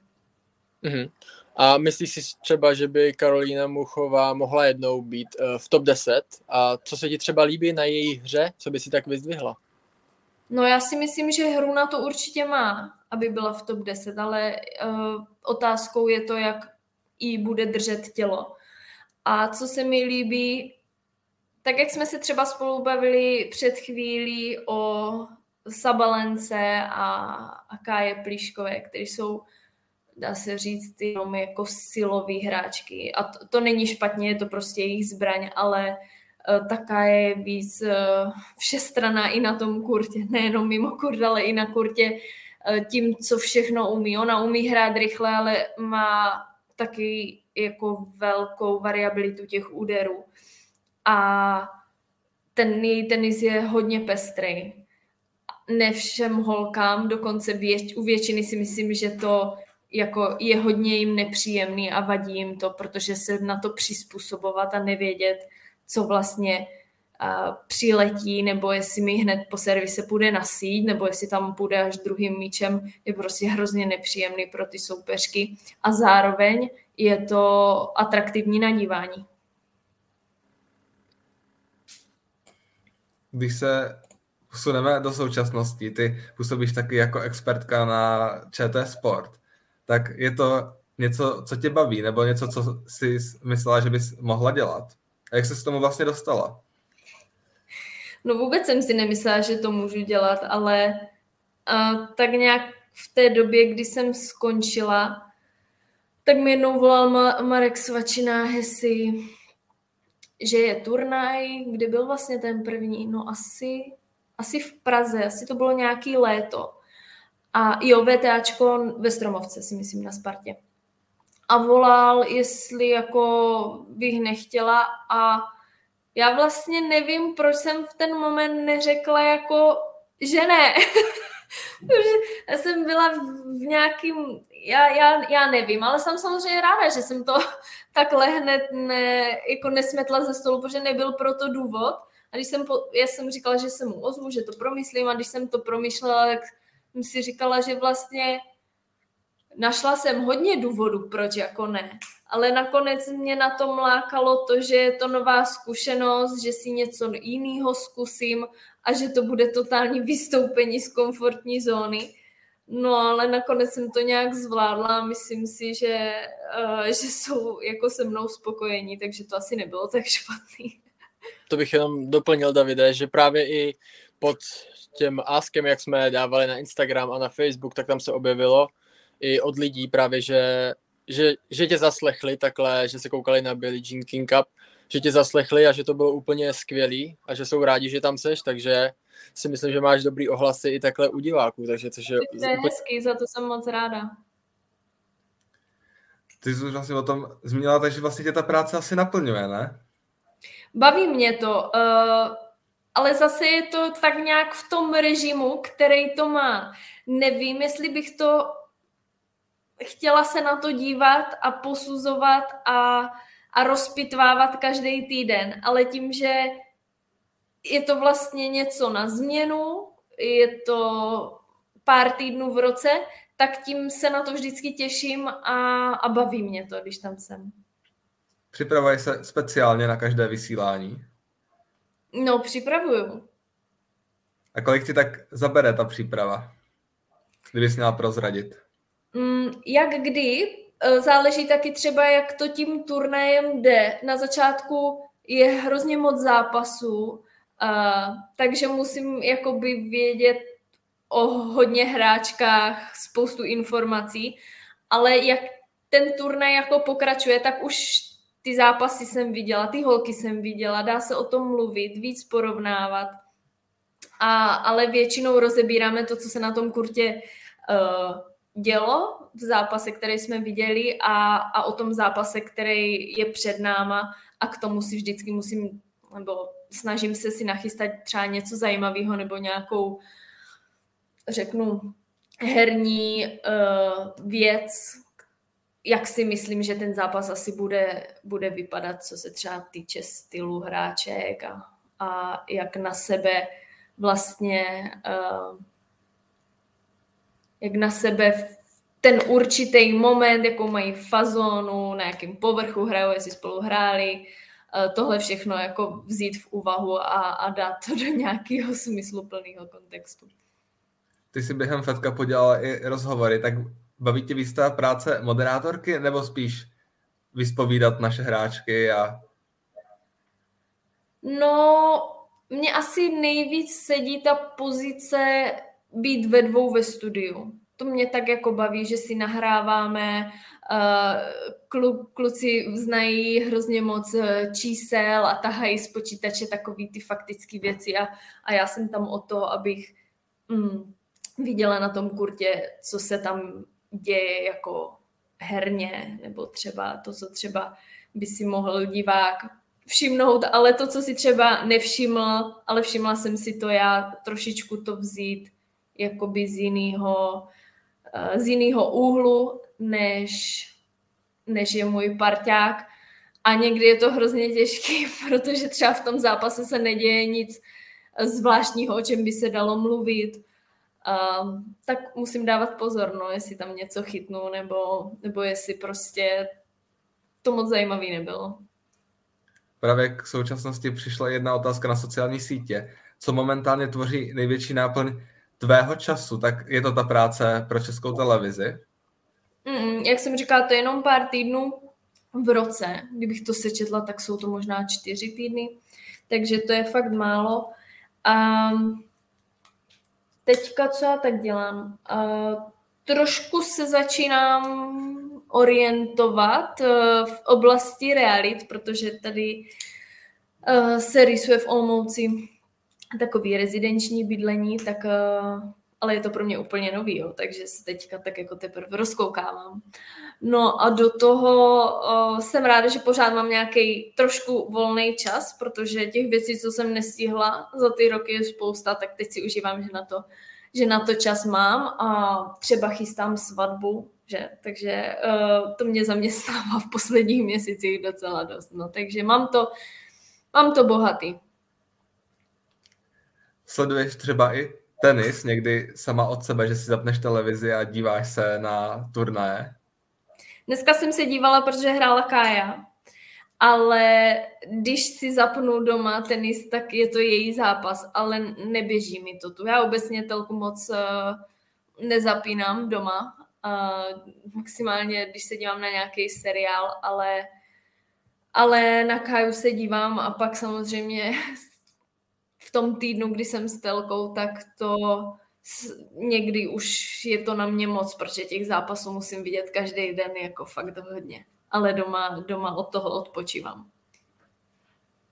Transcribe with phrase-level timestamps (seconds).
[0.85, 1.11] Uh-huh.
[1.57, 6.23] A myslíš si třeba, že by Karolína Muchová mohla jednou být uh, v top 10?
[6.49, 8.53] A co se ti třeba líbí na její hře?
[8.59, 9.57] Co by si tak vyzdvihla?
[10.51, 14.19] No já si myslím, že hru na to určitě má, aby byla v top 10,
[14.19, 16.57] ale uh, otázkou je to, jak
[17.19, 18.57] jí bude držet tělo.
[19.25, 20.75] A co se mi líbí,
[21.63, 25.13] tak jak jsme se třeba spolu bavili před chvílí o
[25.71, 27.11] Sabalence a,
[27.69, 29.43] a Káje Plíškové, které jsou,
[30.17, 33.13] dá se říct, jenom jako silový hráčky.
[33.13, 35.97] A to, to není špatně, je to prostě jejich zbraň, ale
[36.61, 41.53] uh, taká je víc uh, všestraná i na tom kurtě, nejenom mimo kurt, ale i
[41.53, 44.19] na kurtě uh, tím, co všechno umí.
[44.19, 46.43] Ona umí hrát rychle, ale má
[46.77, 50.25] taky jako velkou variabilitu těch úderů
[51.05, 51.69] a
[52.55, 54.73] ten její tenis je hodně pestrý.
[55.79, 59.55] Ne všem holkám, dokonce věč, u většiny si myslím, že to
[59.93, 64.85] jako je hodně jim nepříjemný a vadí jim to, protože se na to přizpůsobovat a
[64.85, 65.39] nevědět,
[65.87, 66.67] co vlastně
[67.23, 71.83] uh, přiletí, nebo jestli mi hned po servise půjde na síť, nebo jestli tam půjde
[71.83, 75.57] až druhým míčem, je prostě hrozně nepříjemný pro ty soupeřky.
[75.83, 79.27] A zároveň je to atraktivní na dívání.
[83.31, 84.01] když se
[84.51, 89.31] posuneme do současnosti, ty působíš taky jako expertka na ČT Sport,
[89.85, 94.51] tak je to něco, co tě baví, nebo něco, co jsi myslela, že bys mohla
[94.51, 94.93] dělat?
[95.33, 96.61] A jak se s tomu vlastně dostala?
[98.25, 101.01] No vůbec jsem si nemyslela, že to můžu dělat, ale
[101.73, 105.23] uh, tak nějak v té době, kdy jsem skončila,
[106.25, 107.11] tak mi jednou volal
[107.43, 109.13] Marek Svačina Hesi,
[110.41, 113.83] že je turnaj, kdy byl vlastně ten první, no asi,
[114.41, 116.73] asi v Praze, asi to bylo nějaký léto.
[117.53, 120.57] A jo, VTAčko ve Stromovce si myslím na Spartě.
[121.49, 125.41] A volal, jestli jako bych nechtěla a
[126.15, 129.77] já vlastně nevím, proč jsem v ten moment neřekla jako,
[130.21, 130.75] že ne.
[132.49, 133.09] já jsem byla
[133.59, 137.35] v nějakým, já, já, já nevím, ale jsem samozřejmě ráda, že jsem to
[137.93, 142.10] takhle hned ne, jako nesmetla ze stolu, protože nebyl pro to důvod.
[142.33, 145.15] A když jsem, po, já jsem říkala, že se mu ozvu, že to promyslím a
[145.15, 146.41] když jsem to promýšlela, tak
[146.93, 148.41] jsem si říkala, že vlastně
[149.57, 151.99] našla jsem hodně důvodů, proč jako ne.
[152.27, 157.13] Ale nakonec mě na tom lákalo to, že je to nová zkušenost, že si něco
[157.13, 158.47] jiného zkusím
[158.85, 162.15] a že to bude totální vystoupení z komfortní zóny.
[162.69, 166.15] No ale nakonec jsem to nějak zvládla a myslím si, že,
[166.63, 170.81] uh, že jsou jako se mnou spokojení, takže to asi nebylo tak špatný.
[171.49, 173.77] To bych jenom doplnil, Davide, že právě i
[174.19, 174.39] pod
[174.99, 178.69] těm askem, jak jsme dávali na Instagram a na Facebook, tak tam se objevilo
[179.21, 180.75] i od lidí právě, že,
[181.09, 184.47] že, že tě zaslechli takhle, že se koukali na Billie Jean King Cup,
[184.89, 188.19] že tě zaslechli a že to bylo úplně skvělý a že jsou rádi, že tam
[188.19, 188.91] seš, takže
[189.35, 192.19] si myslím, že máš dobrý ohlasy i takhle u diváků, takže což je...
[192.19, 194.11] To je hezký, za to jsem moc ráda.
[196.41, 199.81] Ty jsi už vlastně o tom zmínila, takže vlastně tě ta práce asi naplňuje, ne?
[200.75, 202.37] Baví mě to, uh,
[202.95, 206.73] ale zase je to tak nějak v tom režimu, který to má.
[207.07, 208.53] Nevím, jestli bych to
[209.85, 213.11] chtěla se na to dívat a posuzovat a,
[213.53, 216.45] a rozpitvávat každý týden, ale tím, že
[217.65, 221.41] je to vlastně něco na změnu, je to
[221.85, 222.91] pár týdnů v roce,
[223.37, 227.53] tak tím se na to vždycky těším a, a baví mě to, když tam jsem.
[228.51, 231.05] Připravuje se speciálně na každé vysílání?
[232.13, 233.29] No, připravuju.
[234.55, 236.53] A kolik ti tak zabere ta příprava?
[237.53, 238.59] Kdybys měla prozradit.
[239.15, 240.57] Mm, jak kdy?
[240.81, 244.01] E, záleží taky třeba, jak to tím turnajem jde.
[244.03, 247.25] Na začátku je hrozně moc zápasů,
[247.59, 250.39] a, takže musím jakoby vědět
[251.09, 254.39] o hodně hráčkách spoustu informací,
[254.91, 255.41] ale jak
[255.89, 258.10] ten turnaj jako pokračuje, tak už
[258.43, 263.09] ty zápasy jsem viděla, ty holky jsem viděla, dá se o tom mluvit, víc porovnávat.
[264.21, 267.23] A, ale většinou rozebíráme to, co se na tom kurtě
[267.71, 273.59] uh, dělo v zápase, který jsme viděli a, a o tom zápase, který je před
[273.61, 275.83] náma a k tomu si vždycky musím,
[276.19, 279.99] nebo snažím se si nachystat třeba něco zajímavého nebo nějakou,
[281.29, 281.81] řeknu,
[282.41, 284.73] herní uh, věc,
[285.85, 290.61] jak si myslím, že ten zápas asi bude, bude vypadat, co se třeba týče stylu
[290.61, 291.63] hráček a,
[291.99, 293.47] a jak na sebe
[293.99, 295.59] vlastně uh,
[297.61, 298.49] jak na sebe
[299.01, 304.25] ten určitý moment, jakou mají fazonu, na jakém povrchu hrajou, jestli spolu hráli,
[304.75, 310.27] eh, tohle všechno jako vzít v úvahu a, a dát to do nějakého smysluplného kontextu.
[311.31, 313.55] Ty si během Fedka podělala i rozhovory, tak
[314.01, 316.67] baví tě víc ta práce moderátorky, nebo spíš
[317.35, 319.21] vyspovídat naše hráčky a...
[321.23, 322.01] No,
[322.51, 325.53] mně asi nejvíc sedí ta pozice
[325.93, 327.53] být ve dvou ve studiu.
[327.77, 330.31] To mě tak jako baví, že si nahráváme,
[331.69, 337.97] klu, kluci znají hrozně moc e, čísel a tahají z počítače takový ty faktické věci
[337.97, 338.09] a,
[338.45, 339.95] a já jsem tam o to, abych
[340.49, 340.95] mm,
[341.39, 344.97] viděla na tom kurtě, co se tam děje jako
[345.39, 347.75] herně, nebo třeba to, co třeba
[348.15, 349.37] by si mohl divák
[349.87, 354.97] všimnout, ale to, co si třeba nevšiml, ale všimla jsem si to já, trošičku to
[354.97, 355.51] vzít
[355.99, 357.49] jakoby z jiného
[358.37, 360.65] z jiného úhlu, než,
[361.47, 362.87] než je můj parťák.
[363.45, 364.93] A někdy je to hrozně těžké,
[365.29, 367.61] protože třeba v tom zápase se neděje nic
[368.21, 370.33] zvláštního, o čem by se dalo mluvit.
[371.09, 376.49] Uh, tak musím dávat pozor, no, jestli tam něco chytnu, nebo, nebo jestli prostě
[377.43, 378.59] to moc zajímavý nebylo.
[379.81, 382.91] Právě k současnosti přišla jedna otázka na sociální sítě.
[383.19, 385.23] Co momentálně tvoří největší náplň
[385.59, 388.79] tvého času, tak je to ta práce pro českou televizi?
[389.65, 391.73] Mm, jak jsem říkala, to je jenom pár týdnů
[392.45, 393.01] v roce.
[393.17, 395.69] Kdybych to sečetla, tak jsou to možná čtyři týdny.
[396.29, 397.71] Takže to je fakt málo.
[398.25, 398.71] A
[400.45, 401.99] teďka co já tak dělám?
[402.09, 402.27] A
[403.05, 404.91] trošku se začínám
[405.49, 406.87] orientovat eh,
[407.27, 409.63] v oblasti realit, protože tady
[410.67, 412.29] eh, se rýsuje v Olmouci
[413.19, 415.11] takový rezidenční bydlení, tak eh,
[416.01, 419.81] ale je to pro mě úplně nový, jo, takže se teďka tak jako teprve rozkoukávám.
[420.41, 426.07] No a do toho uh, jsem ráda, že pořád mám nějaký trošku volný čas, protože
[426.07, 429.89] těch věcí, co jsem nestihla za ty roky je spousta, tak teď si užívám, že
[429.93, 430.25] na to,
[430.75, 434.49] že na to čas mám a třeba chystám svatbu, že?
[434.63, 438.73] takže uh, to mě zaměstnává v posledních měsících docela dost.
[438.73, 439.73] No, takže mám to,
[440.55, 441.35] mám to bohatý.
[443.67, 444.73] Sleduješ třeba i
[445.03, 449.75] tenis někdy sama od sebe, že si zapneš televizi a díváš se na turnaje?
[450.71, 452.85] Dneska jsem se dívala, protože hrála Kája,
[453.61, 459.51] ale když si zapnu doma tenis, tak je to její zápas, ale neběží mi to
[459.51, 459.67] tu.
[459.67, 460.91] Já obecně telku moc,
[462.01, 463.37] nezapínám doma.
[463.67, 467.43] Uh, maximálně, když se dívám na nějaký seriál, ale,
[468.55, 471.33] ale na Kaju se dívám a pak samozřejmě
[472.59, 474.97] v tom týdnu, kdy jsem s telkou, tak to
[476.13, 480.65] někdy už je to na mě moc, protože těch zápasů musím vidět každý den jako
[480.65, 481.45] fakt hodně.
[481.71, 483.91] Ale doma, doma od toho odpočívám.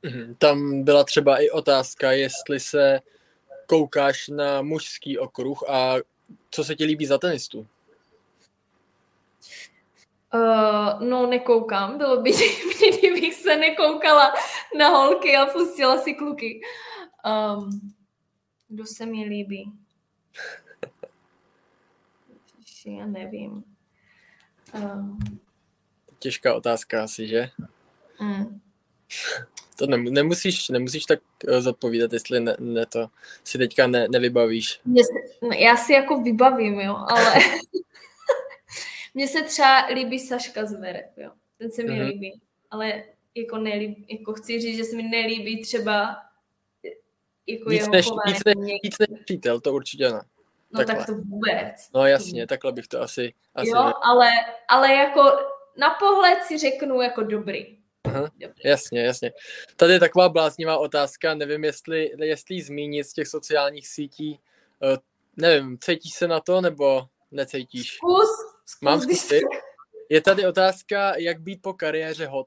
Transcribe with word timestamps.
Mhm, 0.02 0.34
tam 0.34 0.84
byla 0.84 1.04
třeba 1.04 1.42
i 1.42 1.50
otázka, 1.50 2.12
jestli 2.12 2.60
se 2.60 3.00
koukáš 3.66 4.28
na 4.28 4.62
mužský 4.62 5.18
okruh 5.18 5.62
a 5.68 5.94
co 6.50 6.64
se 6.64 6.76
ti 6.76 6.84
líbí 6.84 7.06
za 7.06 7.18
tenistu? 7.18 7.66
Uh, 10.34 11.02
no, 11.08 11.26
nekoukám. 11.26 11.98
Bylo 11.98 12.22
by 12.22 12.30
divný, 12.30 12.98
kdybych 12.98 13.34
se 13.34 13.56
nekoukala 13.56 14.34
na 14.78 14.88
holky 14.88 15.36
a 15.36 15.46
pustila 15.46 15.98
si 15.98 16.14
kluky. 16.14 16.60
Um, 17.24 17.94
kdo 18.68 18.86
se 18.86 19.06
mi 19.06 19.24
líbí? 19.24 19.72
Já 22.86 23.06
nevím. 23.06 23.64
Um. 24.74 25.18
Těžká 26.18 26.54
otázka 26.54 27.04
asi, 27.04 27.28
že? 27.28 27.50
Mm. 28.20 28.60
To 29.76 29.86
nemusíš, 29.86 30.68
nemusíš 30.68 31.04
tak 31.04 31.20
eh, 31.48 31.62
zodpovídat, 31.62 32.12
jestli 32.12 32.40
ne, 32.40 32.56
ne 32.58 32.86
to 32.86 33.08
si 33.44 33.58
teďka 33.58 33.86
ne, 33.86 34.08
nevybavíš. 34.08 34.80
no, 35.42 35.48
já 35.58 35.76
si 35.76 35.92
jako 35.92 36.20
vybavím, 36.20 36.80
jo, 36.80 36.96
ale 36.96 37.34
mně 39.14 39.28
se 39.28 39.42
třeba 39.42 39.86
líbí 39.86 40.18
Saška 40.18 40.66
Zverev, 40.66 41.10
jo. 41.16 41.30
Ten 41.58 41.70
se 41.70 41.82
mi 41.82 41.88
mm-hmm. 41.88 42.06
líbí, 42.06 42.40
ale 42.70 43.04
jako, 43.34 43.58
nelíbí, 43.58 44.06
jako 44.08 44.32
chci 44.32 44.60
říct, 44.60 44.76
že 44.76 44.84
se 44.84 44.96
mi 44.96 45.02
nelíbí 45.02 45.62
třeba 45.62 46.16
jako 47.48 47.70
víc, 47.70 47.88
než, 47.88 48.06
víc, 48.26 48.44
než, 48.44 48.56
víc 48.82 48.98
než 48.98 49.08
přítel, 49.24 49.60
to 49.60 49.72
určitě 49.72 50.10
ne. 50.10 50.20
No 50.70 50.78
takhle. 50.78 50.96
tak 50.96 51.06
to 51.06 51.14
vůbec. 51.14 51.88
No 51.94 52.06
jasně, 52.06 52.46
takhle 52.46 52.72
bych 52.72 52.88
to 52.88 53.00
asi... 53.00 53.34
asi 53.54 53.68
jo, 53.68 53.92
ale, 54.02 54.30
ale 54.68 54.94
jako 54.94 55.22
na 55.76 55.90
pohled 55.90 56.42
si 56.42 56.58
řeknu 56.58 57.02
jako 57.02 57.22
dobrý. 57.22 57.78
Aha, 58.04 58.30
jasně, 58.64 59.02
jasně. 59.02 59.32
Tady 59.76 59.92
je 59.92 60.00
taková 60.00 60.28
bláznivá 60.28 60.78
otázka, 60.78 61.34
nevím, 61.34 61.64
jestli, 61.64 62.10
jestli 62.22 62.62
zmínit 62.62 63.04
z 63.04 63.12
těch 63.12 63.28
sociálních 63.28 63.88
sítí, 63.88 64.40
uh, 64.82 64.96
nevím, 65.36 65.78
cítíš 65.78 66.14
se 66.14 66.28
na 66.28 66.40
to, 66.40 66.60
nebo 66.60 67.06
necítíš? 67.30 67.94
Zkus, 67.94 68.28
zkus 68.66 68.82
Mám 68.82 69.00
zkusit. 69.00 69.42
Je 70.08 70.20
tady 70.20 70.46
otázka, 70.46 71.16
jak 71.16 71.40
být 71.40 71.62
po 71.62 71.74
kariéře 71.74 72.26
hot. 72.26 72.46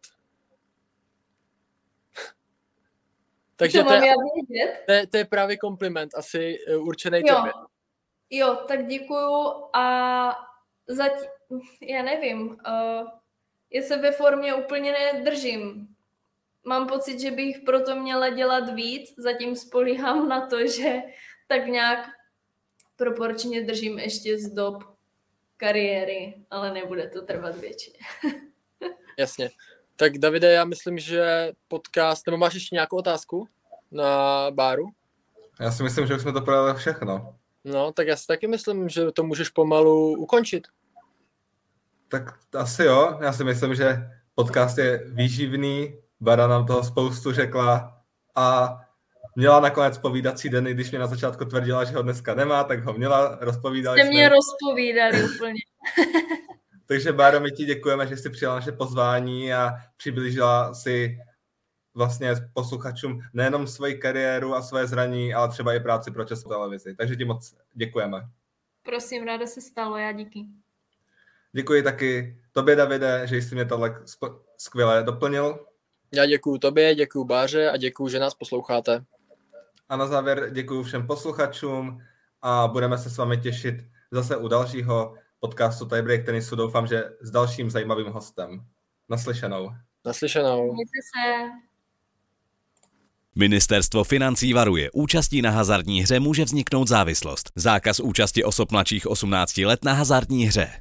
Takže 3.62 3.80
to, 3.80 3.86
to, 3.86 3.94
je, 3.94 4.02
vědět? 4.02 4.84
To, 4.86 4.92
je, 4.92 5.08
to 5.08 5.18
je 5.18 5.26
právě 5.26 5.58
kompliment, 5.58 6.16
asi 6.16 6.58
eh, 6.68 6.76
určený 6.76 7.22
jo. 7.26 7.36
tobě. 7.36 7.52
Jo, 8.30 8.56
tak 8.68 8.88
děkuju 8.88 9.54
a 9.74 10.38
zatím, 10.88 11.30
já 11.82 12.04
nevím, 12.04 12.50
uh, 12.50 13.08
já 13.74 13.82
se 13.82 13.98
ve 13.98 14.12
formě 14.12 14.54
úplně 14.54 14.92
nedržím. 14.92 15.88
Mám 16.64 16.88
pocit, 16.88 17.20
že 17.20 17.32
bych 17.32 17.60
proto 17.66 17.96
měla 17.96 18.30
dělat 18.30 18.74
víc, 18.74 19.14
zatím 19.18 19.56
spolíhám 19.56 20.30
na 20.30 20.48
to, 20.48 20.68
že 20.68 21.02
tak 21.48 21.68
nějak 21.68 22.10
proporčně 22.96 23.62
držím 23.62 24.00
ještě 24.00 24.38
z 24.38 24.54
dob 24.54 24.84
kariéry, 25.58 26.46
ale 26.50 26.74
nebude 26.74 27.10
to 27.10 27.22
trvat 27.22 27.58
většině. 27.58 28.00
Jasně. 29.18 29.50
Tak 30.02 30.18
Davide, 30.18 30.52
já 30.52 30.66
myslím, 30.66 31.00
že 31.00 31.52
podcast, 31.68 32.28
nebo 32.28 32.38
máš 32.38 32.54
ještě 32.54 32.76
nějakou 32.76 32.98
otázku 32.98 33.48
na 33.92 34.08
Báru? 34.52 34.86
Já 35.60 35.72
si 35.72 35.84
myslím, 35.84 36.08
že 36.08 36.16
už 36.16 36.22
jsme 36.22 36.32
to 36.32 36.42
projeli 36.42 36.74
všechno. 36.74 37.36
No, 37.64 37.92
tak 37.92 38.08
já 38.08 38.16
si 38.16 38.28
taky 38.28 38.48
myslím, 38.48 38.90
že 38.90 39.12
to 39.12 39.24
můžeš 39.24 39.50
pomalu 39.50 40.10
ukončit. 40.18 40.68
Tak 42.08 42.24
asi 42.58 42.84
jo. 42.84 43.18
Já 43.22 43.34
si 43.34 43.44
myslím, 43.44 43.76
že 43.76 44.10
podcast 44.36 44.78
je 44.78 45.04
výživný, 45.08 45.96
Bara 46.20 46.48
nám 46.48 46.66
toho 46.66 46.84
spoustu 46.84 47.32
řekla 47.32 48.02
a 48.36 48.78
měla 49.36 49.60
nakonec 49.60 49.98
povídací 49.98 50.50
den, 50.50 50.64
když 50.64 50.92
mě 50.92 51.00
na 51.00 51.08
začátku 51.08 51.46
tvrdila, 51.46 51.84
že 51.84 51.96
ho 51.96 52.02
dneska 52.02 52.36
nemá, 52.36 52.64
tak 52.64 52.84
ho 52.84 52.94
měla, 52.94 53.38
rozpovídali 53.42 54.00
Jste 54.00 54.06
jsme. 54.06 54.14
mě 54.14 54.30
rozpovídali 54.30 55.24
úplně. 55.24 55.60
Takže 56.92 57.14
Báro, 57.14 57.40
my 57.40 57.52
ti 57.52 57.66
děkujeme, 57.66 58.08
že 58.08 58.18
jsi 58.18 58.30
přijala 58.30 58.56
naše 58.56 58.72
pozvání 58.72 59.54
a 59.54 59.72
přiblížila 59.98 60.74
si 60.74 61.18
vlastně 61.94 62.34
posluchačům 62.54 63.22
nejenom 63.34 63.68
svoji 63.68 63.96
kariéru 63.96 64.56
a 64.56 64.62
své 64.62 64.88
zraní, 64.88 65.34
ale 65.34 65.50
třeba 65.50 65.74
i 65.74 65.80
práci 65.80 66.12
pro 66.12 66.26
Českou 66.26 66.50
televizi. 66.50 66.96
Takže 66.96 67.16
ti 67.16 67.26
moc 67.26 67.56
děkujeme. 67.74 68.22
Prosím, 68.84 69.24
ráda 69.24 69.48
se 69.48 69.62
stalo, 69.62 69.98
já 69.98 70.12
díky. 70.12 70.46
Děkuji 71.52 71.84
taky 71.84 72.38
tobě, 72.52 72.76
Davide, 72.76 73.22
že 73.28 73.38
jsi 73.38 73.56
mě 73.56 73.66
tohle 73.66 74.02
skvěle 74.58 75.04
doplnil. 75.04 75.66
Já 76.14 76.26
děkuji 76.26 76.58
tobě, 76.58 76.96
děkuji 76.96 77.26
Báře 77.26 77.70
a 77.70 77.78
děkuji, 77.78 78.10
že 78.10 78.20
nás 78.20 78.36
posloucháte. 78.36 79.06
A 79.90 79.96
na 79.96 80.08
závěr 80.08 80.50
děkuji 80.52 80.84
všem 80.84 81.08
posluchačům 81.08 82.02
a 82.42 82.68
budeme 82.68 82.98
se 82.98 83.10
s 83.10 83.18
vámi 83.18 83.38
těšit 83.38 83.76
zase 84.12 84.38
u 84.38 84.48
dalšího 84.48 85.16
podcastu 85.42 85.86
Tiebreak 85.86 86.26
Tenisu. 86.26 86.56
Doufám, 86.56 86.88
že 86.88 87.04
s 87.22 87.32
dalším 87.32 87.70
zajímavým 87.70 88.08
hostem. 88.08 88.66
Naslyšenou. 89.10 89.72
Naslyšenou. 90.06 90.74
Mějte 90.74 91.00
se. 91.12 91.50
Ministerstvo 93.36 94.04
financí 94.04 94.54
varuje, 94.54 94.92
účastí 94.92 95.42
na 95.42 95.52
hazardní 95.52 96.02
hře 96.02 96.20
může 96.20 96.46
vzniknout 96.46 96.88
závislost. 96.88 97.52
Zákaz 97.56 98.00
účasti 98.00 98.44
osob 98.44 98.72
mladších 98.72 99.08
18 99.08 99.58
let 99.58 99.86
na 99.86 99.94
hazardní 99.94 100.46
hře. 100.46 100.68